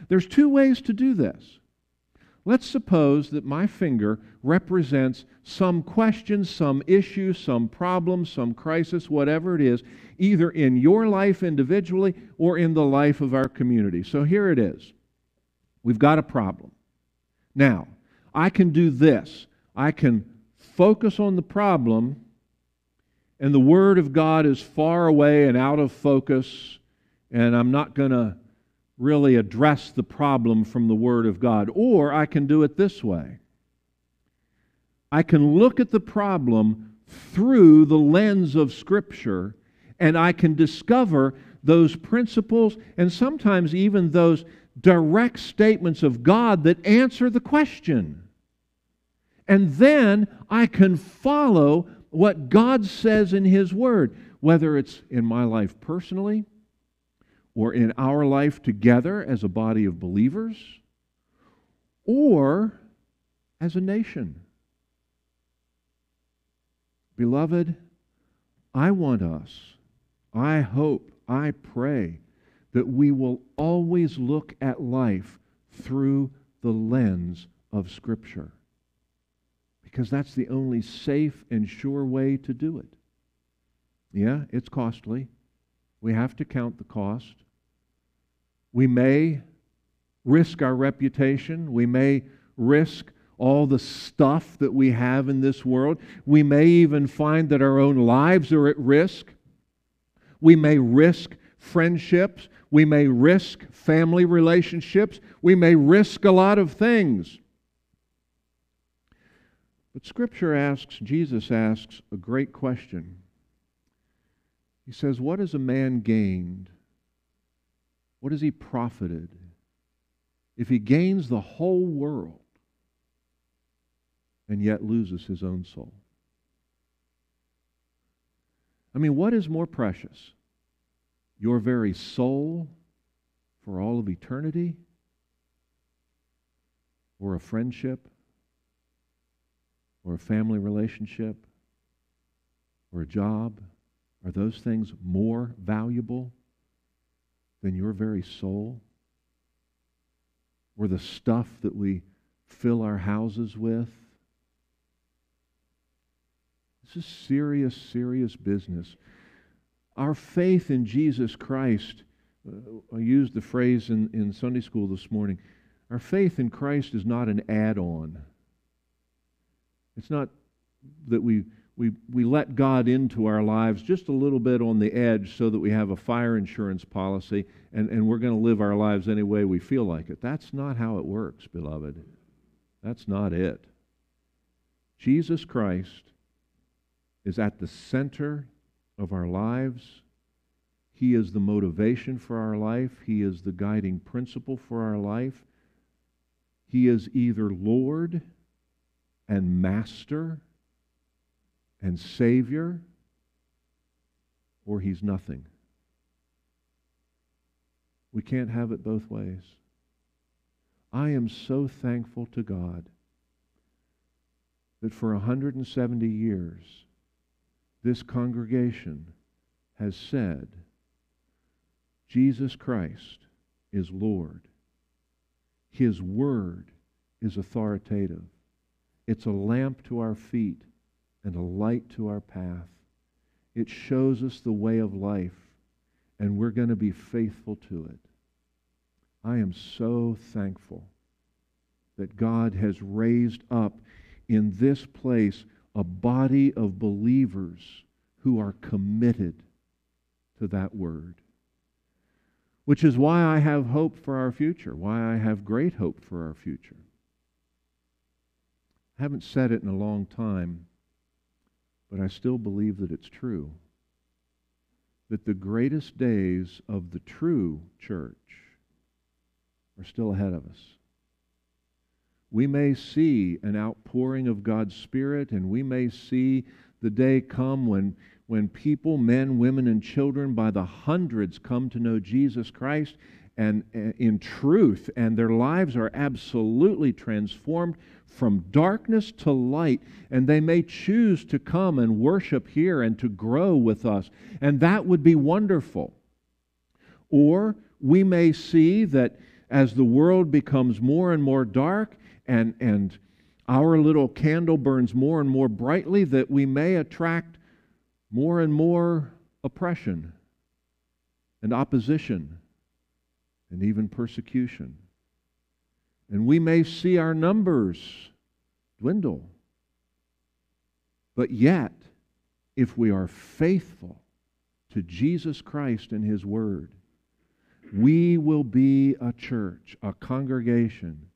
There's 0.07 0.27
two 0.27 0.47
ways 0.47 0.79
to 0.81 0.93
do 0.93 1.13
this. 1.13 1.59
Let's 2.47 2.65
suppose 2.65 3.29
that 3.31 3.43
my 3.43 3.67
finger 3.67 4.19
represents 4.41 5.25
some 5.43 5.83
question, 5.83 6.45
some 6.45 6.81
issue, 6.87 7.33
some 7.33 7.67
problem, 7.67 8.25
some 8.25 8.53
crisis, 8.53 9.09
whatever 9.09 9.55
it 9.55 9.59
is, 9.59 9.83
either 10.17 10.49
in 10.51 10.77
your 10.77 11.09
life 11.09 11.43
individually 11.43 12.15
or 12.37 12.57
in 12.57 12.73
the 12.73 12.85
life 12.85 13.19
of 13.19 13.33
our 13.33 13.49
community. 13.49 14.01
So 14.01 14.23
here 14.23 14.49
it 14.49 14.59
is. 14.59 14.93
We've 15.83 15.99
got 15.99 16.19
a 16.19 16.23
problem. 16.23 16.71
Now, 17.53 17.89
I 18.33 18.49
can 18.49 18.69
do 18.69 18.91
this. 18.91 19.45
I 19.75 19.91
can 19.91 20.23
focus 20.55 21.19
on 21.19 21.35
the 21.35 21.41
problem, 21.41 22.15
and 23.41 23.53
the 23.53 23.59
Word 23.59 23.97
of 23.97 24.13
God 24.13 24.45
is 24.45 24.61
far 24.61 25.07
away 25.07 25.49
and 25.49 25.57
out 25.57 25.79
of 25.79 25.91
focus, 25.91 26.79
and 27.29 27.53
I'm 27.53 27.71
not 27.71 27.93
going 27.93 28.11
to 28.11 28.37
really 28.97 29.35
address 29.35 29.91
the 29.91 30.03
problem 30.03 30.63
from 30.63 30.87
the 30.87 30.95
Word 30.95 31.25
of 31.25 31.39
God. 31.39 31.69
Or 31.73 32.13
I 32.13 32.25
can 32.25 32.47
do 32.47 32.63
it 32.63 32.77
this 32.77 33.03
way 33.03 33.39
I 35.11 35.23
can 35.23 35.55
look 35.55 35.79
at 35.79 35.91
the 35.91 35.99
problem 35.99 36.95
through 37.07 37.85
the 37.85 37.97
lens 37.97 38.55
of 38.55 38.73
Scripture, 38.73 39.55
and 39.99 40.17
I 40.17 40.33
can 40.33 40.55
discover 40.55 41.35
those 41.63 41.95
principles 41.95 42.77
and 42.97 43.11
sometimes 43.11 43.73
even 43.73 44.11
those 44.11 44.43
direct 44.79 45.39
statements 45.39 46.03
of 46.03 46.23
God 46.23 46.63
that 46.63 46.85
answer 46.85 47.29
the 47.29 47.39
question. 47.39 48.23
And 49.47 49.73
then 49.75 50.27
I 50.49 50.67
can 50.67 50.97
follow 50.97 51.87
what 52.09 52.49
God 52.49 52.85
says 52.85 53.33
in 53.33 53.45
His 53.45 53.73
Word, 53.73 54.15
whether 54.39 54.77
it's 54.77 55.01
in 55.09 55.25
my 55.25 55.45
life 55.45 55.79
personally 55.79 56.45
or 57.58 57.74
in 57.74 57.91
our 57.97 58.24
life 58.24 58.62
together 58.62 59.26
as 59.28 59.43
a 59.43 59.47
body 59.47 59.84
of 59.86 59.99
believers, 59.99 60.55
or 62.05 62.80
as 63.60 63.76
a 63.76 63.82
nation. 63.82 64.39
Beloved, 67.16 67.76
I 68.76 68.91
want 68.91 69.24
us, 69.24 69.74
I 70.36 70.62
hope, 70.62 71.12
I 71.28 71.49
pray 71.49 72.20
that 72.74 72.88
we 72.88 73.12
will 73.12 73.41
always 73.58 74.20
look 74.20 74.53
at 74.62 74.80
life 74.80 75.39
through 75.82 76.30
the 76.62 76.70
lens 76.70 77.47
of 77.74 77.89
Scripture. 77.89 78.51
Because 79.84 80.12
that's 80.12 80.36
the 80.36 80.47
only 80.49 80.84
safe 80.84 81.43
and 81.49 81.68
sure 81.68 82.05
way 82.05 82.38
to 82.38 82.53
do 82.53 82.78
it. 82.78 82.93
Yeah, 84.14 84.41
it's 84.51 84.70
costly. 84.70 85.28
We 86.01 86.14
have 86.14 86.36
to 86.36 86.45
count 86.45 86.78
the 86.78 86.84
cost. 86.84 87.34
We 88.74 88.88
may 88.88 89.41
risk 90.26 90.61
our 90.61 90.76
reputation. 90.76 91.72
We 91.72 91.86
may 91.86 92.24
risk 92.57 93.11
all 93.38 93.68
the 93.68 93.80
stuff 93.80 94.57
that 94.59 94.74
we 94.74 94.91
have 94.91 95.30
in 95.30 95.41
this 95.41 95.63
world. 95.63 95.97
We 96.26 96.43
may 96.43 96.65
even 96.65 97.07
find 97.07 97.49
that 97.49 97.61
our 97.61 97.80
own 97.80 97.97
lives 97.97 98.51
are 98.51 98.68
at 98.68 98.78
risk. 98.78 99.34
We 100.41 100.55
may 100.55 100.78
risk 100.78 101.36
friendships. 101.57 102.49
We 102.72 102.86
may 102.86 103.07
risk 103.07 103.72
family 103.72 104.26
relationships. 104.26 105.20
We 105.41 105.55
may 105.55 105.76
risk 105.76 106.26
a 106.26 106.32
lot 106.32 106.59
of 106.59 106.74
things. 106.74 107.39
But 109.93 110.05
Scripture 110.05 110.53
asks, 110.53 110.99
Jesus 111.01 111.49
asks 111.49 112.01
a 112.11 112.18
great 112.18 112.51
question. 112.51 113.18
He 114.86 114.91
says, 114.91 115.20
What 115.20 115.39
has 115.39 115.53
a 115.53 115.59
man 115.59 116.01
gained? 116.01 116.70
What 118.20 118.32
has 118.32 118.41
he 118.41 118.51
profited 118.51 119.30
if 120.55 120.70
he 120.70 120.80
gains 120.80 121.30
the 121.30 121.39
whole 121.39 121.86
world 121.86 122.39
and 124.49 124.61
yet 124.61 124.84
loses 124.84 125.26
his 125.26 125.43
own 125.43 125.63
soul? 125.63 125.93
I 128.95 128.99
mean, 128.99 129.15
what 129.15 129.34
is 129.34 129.47
more 129.47 129.68
precious? 129.68 130.32
Your 131.39 131.59
very 131.59 131.93
soul 131.93 132.68
for 133.63 133.80
all 133.80 133.99
of 133.99 134.09
eternity? 134.09 134.76
Or 137.20 137.36
a 137.36 137.39
friendship? 137.39 138.07
Or 140.03 140.15
a 140.15 140.20
family 140.20 140.57
relationship? 140.57 141.36
Or 142.91 143.01
a 143.01 143.05
job? 143.05 143.59
Are 144.26 144.32
those 144.32 144.59
things 144.59 144.93
more 145.03 145.53
valuable 145.59 146.32
than 147.64 147.76
your 147.76 147.93
very 147.93 148.24
soul? 148.24 148.80
Or 150.78 150.88
the 150.88 150.99
stuff 150.99 151.47
that 151.62 151.76
we 151.76 152.01
fill 152.47 152.82
our 152.82 152.97
houses 152.97 153.58
with? 153.58 153.89
This 156.86 157.03
is 157.03 157.05
serious, 157.05 157.76
serious 157.76 158.36
business. 158.36 158.95
Our 159.97 160.14
faith 160.14 160.70
in 160.70 160.86
Jesus 160.86 161.36
Christ, 161.36 162.03
uh, 162.47 162.95
I 162.95 162.99
used 162.99 163.34
the 163.34 163.41
phrase 163.41 163.89
in, 163.89 164.10
in 164.14 164.32
Sunday 164.32 164.62
school 164.62 164.88
this 164.88 165.12
morning. 165.12 165.39
Our 165.89 165.99
faith 165.99 166.39
in 166.39 166.49
Christ 166.49 166.93
is 166.93 167.05
not 167.05 167.28
an 167.28 167.43
add 167.49 167.78
on. 167.78 168.22
It's 169.97 170.10
not 170.10 170.30
that 171.08 171.22
we 171.22 171.43
we, 171.78 171.91
we 172.11 172.25
let 172.25 172.55
God 172.55 172.88
into 172.88 173.28
our 173.28 173.43
lives 173.43 173.84
just 173.84 174.07
a 174.07 174.11
little 174.11 174.39
bit 174.39 174.61
on 174.61 174.80
the 174.80 174.91
edge 174.91 175.38
so 175.38 175.51
that 175.51 175.59
we 175.59 175.69
have 175.69 175.91
a 175.91 175.95
fire 175.95 176.36
insurance 176.36 176.84
policy 176.84 177.45
and, 177.71 177.89
and 177.89 178.07
we're 178.07 178.17
going 178.17 178.34
to 178.34 178.43
live 178.43 178.61
our 178.61 178.75
lives 178.75 179.07
any 179.07 179.21
way 179.21 179.45
we 179.45 179.59
feel 179.59 179.84
like 179.84 180.09
it. 180.09 180.19
That's 180.19 180.53
not 180.53 180.78
how 180.78 180.97
it 180.97 181.05
works, 181.05 181.45
beloved. 181.45 182.03
That's 182.82 183.07
not 183.07 183.32
it. 183.32 183.63
Jesus 184.97 185.45
Christ 185.45 186.13
is 187.23 187.38
at 187.38 187.59
the 187.59 187.67
center 187.67 188.47
of 188.97 189.13
our 189.13 189.28
lives. 189.28 190.01
He 190.93 191.13
is 191.13 191.32
the 191.32 191.39
motivation 191.39 192.17
for 192.17 192.39
our 192.39 192.57
life. 192.57 193.03
He 193.05 193.21
is 193.21 193.43
the 193.43 193.51
guiding 193.51 193.99
principle 193.99 194.57
for 194.57 194.82
our 194.84 194.97
life. 194.97 195.45
He 196.67 196.88
is 196.88 197.07
either 197.13 197.51
Lord 197.51 198.21
and 199.30 199.61
Master 199.61 200.39
and 201.82 201.99
Savior, 201.99 202.82
or 204.65 204.80
He's 204.80 205.03
nothing. 205.03 205.45
We 208.11 208.21
can't 208.21 208.49
have 208.49 208.71
it 208.71 208.84
both 208.84 209.09
ways. 209.09 209.43
I 210.91 211.09
am 211.09 211.30
so 211.30 211.67
thankful 211.67 212.28
to 212.28 212.43
God 212.43 212.89
that 214.82 214.93
for 214.93 215.13
170 215.13 216.07
years, 216.07 216.86
this 217.84 218.03
congregation 218.03 219.13
has 219.75 219.95
said, 219.95 220.47
Jesus 222.07 222.55
Christ 222.55 223.28
is 223.71 223.91
Lord. 223.91 224.47
His 225.69 226.01
word 226.01 226.71
is 227.21 227.38
authoritative. 227.38 228.23
It's 229.05 229.25
a 229.25 229.32
lamp 229.32 229.84
to 229.88 229.99
our 229.99 230.15
feet 230.15 230.63
and 231.28 231.36
a 231.36 231.41
light 231.41 231.89
to 231.89 232.07
our 232.07 232.21
path. 232.21 232.69
It 233.53 233.67
shows 233.67 234.23
us 234.23 234.39
the 234.39 234.53
way 234.53 234.78
of 234.78 234.93
life, 234.93 235.36
and 236.19 236.38
we're 236.38 236.51
going 236.51 236.69
to 236.69 236.75
be 236.78 236.91
faithful 236.91 237.57
to 237.67 237.86
it. 237.91 237.99
I 239.25 239.36
am 239.36 239.51
so 239.51 240.15
thankful 240.32 240.86
that 241.97 242.15
God 242.15 242.55
has 242.55 242.82
raised 242.82 243.43
up 243.51 243.73
in 244.30 244.53
this 244.55 244.86
place 244.86 245.43
a 245.75 245.84
body 245.84 246.53
of 246.53 246.80
believers 246.80 247.84
who 248.19 248.39
are 248.39 248.55
committed 248.61 249.43
to 250.39 250.47
that 250.47 250.73
word. 250.73 251.15
Which 252.63 252.86
is 252.86 252.97
why 252.97 253.21
I 253.25 253.39
have 253.39 253.65
hope 253.65 253.97
for 253.97 254.15
our 254.15 254.32
future, 254.32 254.78
why 254.78 255.13
I 255.13 255.17
have 255.17 255.43
great 255.43 255.73
hope 255.73 255.99
for 256.05 256.25
our 256.25 256.36
future. 256.36 256.78
I 258.97 259.01
haven't 259.03 259.23
said 259.23 259.51
it 259.51 259.61
in 259.61 259.67
a 259.67 259.75
long 259.75 260.05
time, 260.05 260.67
but 261.91 261.99
I 261.99 262.07
still 262.07 262.38
believe 262.38 262.77
that 262.77 262.91
it's 262.91 263.07
true. 263.07 263.51
That 265.09 265.25
the 265.25 265.33
greatest 265.33 265.97
days 265.97 266.61
of 266.67 266.91
the 266.91 266.99
true 266.99 267.61
church 267.79 268.15
are 269.79 269.85
still 269.85 270.13
ahead 270.13 270.33
of 270.33 270.45
us. 270.47 270.59
We 272.29 272.45
may 272.45 272.73
see 272.73 273.38
an 273.41 273.55
outpouring 273.55 274.27
of 274.27 274.43
God's 274.43 274.75
Spirit, 274.75 275.31
and 275.31 275.49
we 275.49 275.63
may 275.63 275.89
see 275.89 276.43
the 276.81 276.89
day 276.89 277.21
come 277.21 277.67
when, 277.67 277.95
when 278.27 278.49
people, 278.49 278.97
men, 278.97 279.39
women, 279.39 279.67
and 279.67 279.81
children, 279.81 280.33
by 280.33 280.51
the 280.51 280.65
hundreds 280.65 281.39
come 281.39 281.69
to 281.69 281.79
know 281.79 281.99
Jesus 281.99 282.51
Christ 282.51 282.95
and, 283.38 283.63
and 283.73 283.93
in 283.97 284.19
truth, 284.19 284.89
and 284.95 285.15
their 285.15 285.29
lives 285.29 285.75
are 285.75 285.91
absolutely 285.93 286.91
transformed 286.91 287.75
from 288.07 288.43
darkness 288.49 289.11
to 289.11 289.31
light, 289.31 289.81
and 290.09 290.25
they 290.25 290.39
may 290.39 290.63
choose 290.63 291.23
to 291.25 291.38
come 291.38 291.77
and 291.77 291.99
worship 291.99 292.47
here 292.47 292.81
and 292.81 292.97
to 292.97 293.07
grow 293.09 293.55
with 293.55 293.85
us, 293.85 294.09
and 294.41 294.59
that 294.59 294.85
would 294.85 295.03
be 295.03 295.15
wonderful. 295.15 295.93
Or 297.09 297.55
we 297.79 298.03
may 298.03 298.33
see 298.33 298.85
that 298.85 299.19
as 299.49 299.75
the 299.75 299.83
world 299.83 300.31
becomes 300.31 300.81
more 300.81 301.13
and 301.13 301.21
more 301.21 301.45
dark 301.45 301.95
and, 302.25 302.55
and 302.59 302.97
our 303.47 303.77
little 303.77 304.07
candle 304.07 304.57
burns 304.57 304.93
more 304.93 305.21
and 305.21 305.29
more 305.29 305.47
brightly, 305.47 306.03
that 306.05 306.29
we 306.29 306.45
may 306.45 306.75
attract 306.75 307.38
more 308.11 308.41
and 308.41 308.53
more 308.53 309.11
oppression 309.43 310.11
and 311.41 311.53
opposition 311.53 312.39
and 313.51 313.63
even 313.63 313.87
persecution. 313.87 314.77
And 316.09 316.25
we 316.25 316.39
may 316.39 316.63
see 316.63 316.97
our 316.97 317.13
numbers 317.13 318.09
dwindle. 318.79 319.29
But 321.15 321.31
yet, 321.31 321.73
if 322.55 322.77
we 322.77 322.91
are 322.91 323.07
faithful 323.07 324.01
to 324.73 324.81
Jesus 324.81 325.41
Christ 325.41 325.91
and 325.91 326.03
His 326.03 326.25
Word, 326.25 326.69
we 327.73 328.17
will 328.17 328.43
be 328.43 328.95
a 329.01 329.11
church, 329.13 329.75
a 329.81 329.93
congregation 329.93 331.07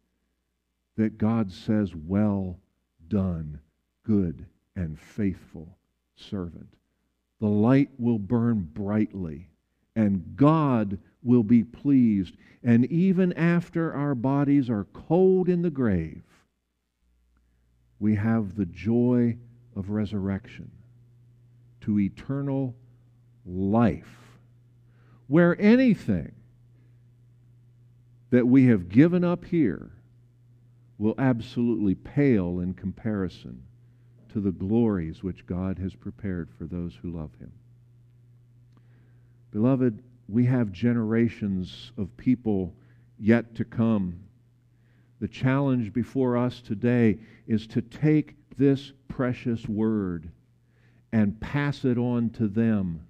that 0.98 1.18
God 1.18 1.52
says, 1.52 1.96
Well 1.96 2.60
done, 3.08 3.60
good 4.04 4.46
and 4.76 5.00
faithful 5.00 5.78
servant. 6.16 6.68
The 7.40 7.48
light 7.48 7.90
will 7.98 8.20
burn 8.20 8.70
brightly, 8.74 9.50
and 9.96 10.36
God 10.36 11.00
will 11.24 11.44
be 11.44 11.64
pleased. 11.64 12.36
And 12.64 12.86
even 12.86 13.34
after 13.34 13.94
our 13.94 14.16
bodies 14.16 14.70
are 14.70 14.86
cold 14.94 15.50
in 15.50 15.62
the 15.62 15.70
grave, 15.70 16.24
we 18.00 18.16
have 18.16 18.56
the 18.56 18.66
joy 18.66 19.38
of 19.76 19.90
resurrection 19.90 20.72
to 21.82 22.00
eternal 22.00 22.76
life, 23.46 24.40
where 25.28 25.60
anything 25.60 26.34
that 28.30 28.48
we 28.48 28.66
have 28.66 28.90
given 28.90 29.24
up 29.24 29.46
here 29.46 29.92
will 30.98 31.16
absolutely 31.18 31.96
pale 31.96 32.60
in 32.60 32.74
comparison 32.74 33.64
to 34.30 34.40
the 34.40 34.52
glories 34.52 35.24
which 35.24 35.46
God 35.46 35.80
has 35.80 35.96
prepared 35.96 36.50
for 36.58 36.66
those 36.66 36.96
who 37.02 37.12
love 37.12 37.32
him. 37.40 37.52
Beloved, 39.52 40.02
we 40.32 40.46
have 40.46 40.72
generations 40.72 41.92
of 41.98 42.16
people 42.16 42.74
yet 43.20 43.54
to 43.56 43.66
come. 43.66 44.18
The 45.20 45.28
challenge 45.28 45.92
before 45.92 46.38
us 46.38 46.62
today 46.62 47.20
is 47.48 47.68
to 47.68 47.82
take 47.82 48.36
this 48.58 48.94
precious 49.10 49.68
word 49.68 50.32
and 51.12 51.40
pass 51.42 51.84
it 51.84 51.98
on 51.98 52.30
to 52.32 52.48
them 52.48 53.06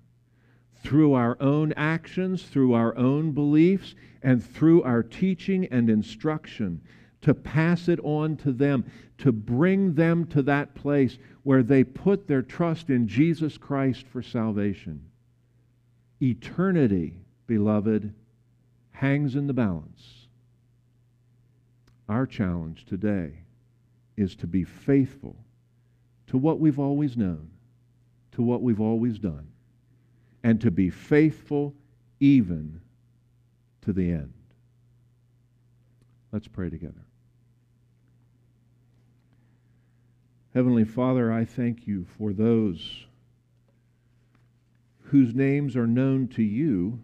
through 0.84 1.14
our 1.14 1.38
own 1.40 1.74
actions, 1.74 2.44
through 2.44 2.74
our 2.74 2.98
own 2.98 3.34
beliefs, 3.34 3.94
and 4.24 4.44
through 4.44 4.82
our 4.82 5.04
teaching 5.04 5.66
and 5.66 5.92
instruction, 5.92 6.82
to 7.22 7.36
pass 7.36 7.88
it 7.88 8.00
on 8.04 8.36
to 8.36 8.52
them, 8.52 8.84
to 9.20 9.32
bring 9.32 9.94
them 9.94 10.26
to 10.26 10.42
that 10.42 10.74
place 10.74 11.20
where 11.44 11.62
they 11.62 11.84
put 11.84 12.28
their 12.28 12.42
trust 12.42 12.90
in 12.90 13.08
Jesus 13.08 13.60
Christ 13.60 14.08
for 14.08 14.24
salvation. 14.24 15.11
Eternity, 16.22 17.22
beloved, 17.48 18.14
hangs 18.92 19.36
in 19.36 19.48
the 19.48 19.54
balance. 19.54 20.28
Our 22.08 22.26
challenge 22.26 22.86
today 22.86 23.32
is 24.18 24.36
to 24.36 24.48
be 24.48 24.64
faithful 24.64 25.36
to 26.28 26.38
what 26.38 26.60
we've 26.60 26.80
always 26.80 27.18
known, 27.18 27.50
to 28.34 28.44
what 28.44 28.62
we've 28.62 28.82
always 28.82 29.18
done 29.18 29.48
and 30.44 30.60
to 30.62 30.72
be 30.72 30.90
faithful 30.90 31.74
even 32.20 32.82
to 33.82 33.94
the 33.94 34.12
end. 34.12 34.34
Let's 36.32 36.48
pray 36.48 36.70
together. 36.70 37.06
Heavenly 40.54 40.84
Father, 40.84 41.32
I 41.32 41.46
thank 41.46 41.88
you 41.88 42.06
for 42.18 42.34
those 42.34 43.06
whose 45.12 45.36
names 45.36 45.76
are 45.76 45.88
known 45.88 46.26
to 46.26 46.42
you, 46.42 46.98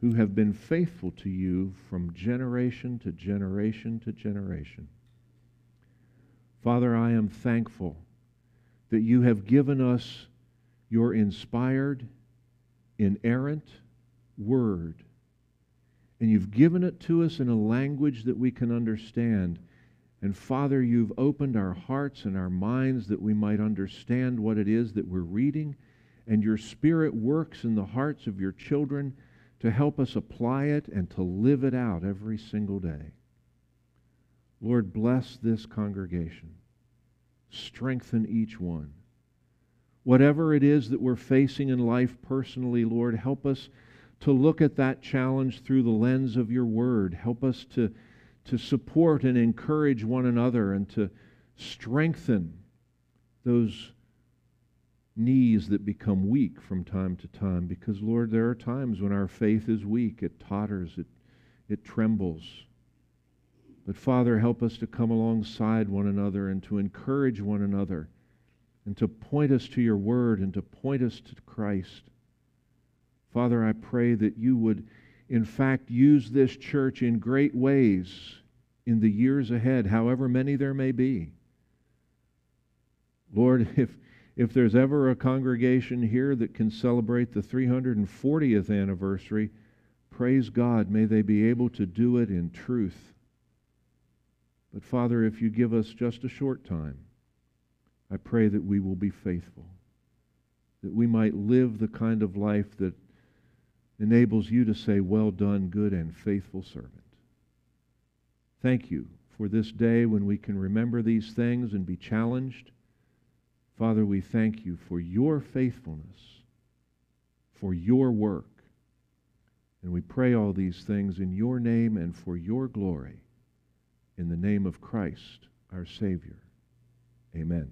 who 0.00 0.14
have 0.14 0.34
been 0.34 0.54
faithful 0.54 1.10
to 1.10 1.28
you 1.28 1.74
from 1.90 2.10
generation 2.14 2.98
to 2.98 3.12
generation 3.12 4.00
to 4.00 4.10
generation. 4.12 4.88
Father, 6.64 6.96
I 6.96 7.10
am 7.10 7.28
thankful 7.28 7.98
that 8.88 9.00
you 9.00 9.20
have 9.20 9.44
given 9.44 9.82
us 9.82 10.26
your 10.88 11.12
inspired, 11.12 12.08
inerrant 12.98 13.68
word. 14.38 15.04
And 16.18 16.30
you've 16.30 16.50
given 16.50 16.82
it 16.82 16.98
to 17.00 17.24
us 17.24 17.40
in 17.40 17.50
a 17.50 17.54
language 17.54 18.24
that 18.24 18.38
we 18.38 18.50
can 18.50 18.74
understand. 18.74 19.58
And 20.22 20.34
Father, 20.34 20.82
you've 20.82 21.12
opened 21.18 21.58
our 21.58 21.74
hearts 21.74 22.24
and 22.24 22.38
our 22.38 22.48
minds 22.48 23.06
that 23.08 23.20
we 23.20 23.34
might 23.34 23.60
understand 23.60 24.40
what 24.40 24.56
it 24.56 24.66
is 24.66 24.94
that 24.94 25.06
we're 25.06 25.20
reading. 25.20 25.76
And 26.30 26.44
your 26.44 26.56
Spirit 26.56 27.12
works 27.12 27.64
in 27.64 27.74
the 27.74 27.84
hearts 27.84 28.28
of 28.28 28.40
your 28.40 28.52
children 28.52 29.14
to 29.58 29.70
help 29.70 29.98
us 29.98 30.14
apply 30.14 30.66
it 30.66 30.86
and 30.86 31.10
to 31.10 31.22
live 31.22 31.64
it 31.64 31.74
out 31.74 32.04
every 32.04 32.38
single 32.38 32.78
day. 32.78 33.12
Lord, 34.60 34.92
bless 34.92 35.38
this 35.42 35.66
congregation. 35.66 36.54
Strengthen 37.50 38.26
each 38.26 38.60
one. 38.60 38.92
Whatever 40.04 40.54
it 40.54 40.62
is 40.62 40.88
that 40.90 41.00
we're 41.00 41.16
facing 41.16 41.68
in 41.68 41.80
life 41.80 42.16
personally, 42.22 42.84
Lord, 42.84 43.16
help 43.16 43.44
us 43.44 43.68
to 44.20 44.30
look 44.30 44.60
at 44.60 44.76
that 44.76 45.02
challenge 45.02 45.64
through 45.64 45.82
the 45.82 45.90
lens 45.90 46.36
of 46.36 46.52
your 46.52 46.64
word. 46.64 47.12
Help 47.12 47.42
us 47.42 47.66
to, 47.74 47.92
to 48.44 48.56
support 48.56 49.24
and 49.24 49.36
encourage 49.36 50.04
one 50.04 50.26
another 50.26 50.74
and 50.74 50.88
to 50.90 51.10
strengthen 51.56 52.56
those 53.44 53.92
knees 55.16 55.68
that 55.68 55.84
become 55.84 56.28
weak 56.28 56.60
from 56.60 56.84
time 56.84 57.16
to 57.16 57.28
time. 57.28 57.66
Because, 57.66 58.00
Lord, 58.00 58.30
there 58.30 58.48
are 58.48 58.54
times 58.54 59.00
when 59.00 59.12
our 59.12 59.28
faith 59.28 59.68
is 59.68 59.84
weak, 59.84 60.22
it 60.22 60.40
totters, 60.40 60.92
it, 60.96 61.06
it 61.68 61.84
trembles. 61.84 62.44
But, 63.86 63.96
Father, 63.96 64.38
help 64.38 64.62
us 64.62 64.76
to 64.78 64.86
come 64.86 65.10
alongside 65.10 65.88
one 65.88 66.06
another 66.06 66.48
and 66.48 66.62
to 66.64 66.78
encourage 66.78 67.40
one 67.40 67.62
another 67.62 68.08
and 68.86 68.96
to 68.96 69.08
point 69.08 69.52
us 69.52 69.68
to 69.68 69.80
your 69.80 69.96
word 69.96 70.40
and 70.40 70.54
to 70.54 70.62
point 70.62 71.02
us 71.02 71.20
to 71.20 71.34
Christ. 71.46 72.02
Father, 73.32 73.64
I 73.64 73.72
pray 73.72 74.14
that 74.14 74.36
you 74.36 74.56
would, 74.56 74.88
in 75.28 75.44
fact, 75.44 75.90
use 75.90 76.30
this 76.30 76.56
church 76.56 77.02
in 77.02 77.18
great 77.18 77.54
ways 77.54 78.34
in 78.86 79.00
the 79.00 79.10
years 79.10 79.50
ahead, 79.50 79.86
however 79.86 80.28
many 80.28 80.56
there 80.56 80.74
may 80.74 80.92
be. 80.92 81.30
Lord, 83.32 83.68
if, 83.76 83.90
if 84.40 84.54
there's 84.54 84.74
ever 84.74 85.10
a 85.10 85.16
congregation 85.16 86.02
here 86.02 86.34
that 86.34 86.54
can 86.54 86.70
celebrate 86.70 87.30
the 87.30 87.42
340th 87.42 88.70
anniversary, 88.70 89.50
praise 90.08 90.48
God, 90.48 90.90
may 90.90 91.04
they 91.04 91.20
be 91.20 91.46
able 91.50 91.68
to 91.68 91.84
do 91.84 92.16
it 92.16 92.30
in 92.30 92.50
truth. 92.50 93.12
But 94.72 94.82
Father, 94.82 95.24
if 95.24 95.42
you 95.42 95.50
give 95.50 95.74
us 95.74 95.88
just 95.88 96.24
a 96.24 96.28
short 96.30 96.64
time, 96.64 96.96
I 98.10 98.16
pray 98.16 98.48
that 98.48 98.64
we 98.64 98.80
will 98.80 98.94
be 98.94 99.10
faithful, 99.10 99.66
that 100.82 100.94
we 100.94 101.06
might 101.06 101.34
live 101.34 101.78
the 101.78 101.88
kind 101.88 102.22
of 102.22 102.38
life 102.38 102.78
that 102.78 102.94
enables 103.98 104.48
you 104.48 104.64
to 104.64 104.74
say, 104.74 105.00
Well 105.00 105.32
done, 105.32 105.68
good 105.68 105.92
and 105.92 106.16
faithful 106.16 106.62
servant. 106.62 107.04
Thank 108.62 108.90
you 108.90 109.06
for 109.36 109.48
this 109.48 109.70
day 109.70 110.06
when 110.06 110.24
we 110.24 110.38
can 110.38 110.56
remember 110.56 111.02
these 111.02 111.34
things 111.34 111.74
and 111.74 111.84
be 111.84 111.96
challenged. 111.96 112.70
Father, 113.80 114.04
we 114.04 114.20
thank 114.20 114.66
you 114.66 114.76
for 114.90 115.00
your 115.00 115.40
faithfulness, 115.40 116.42
for 117.54 117.72
your 117.72 118.12
work. 118.12 118.44
And 119.82 119.90
we 119.90 120.02
pray 120.02 120.34
all 120.34 120.52
these 120.52 120.84
things 120.86 121.18
in 121.18 121.32
your 121.32 121.58
name 121.58 121.96
and 121.96 122.14
for 122.14 122.36
your 122.36 122.68
glory. 122.68 123.22
In 124.18 124.28
the 124.28 124.36
name 124.36 124.66
of 124.66 124.82
Christ, 124.82 125.46
our 125.72 125.86
Savior. 125.86 126.42
Amen. 127.34 127.70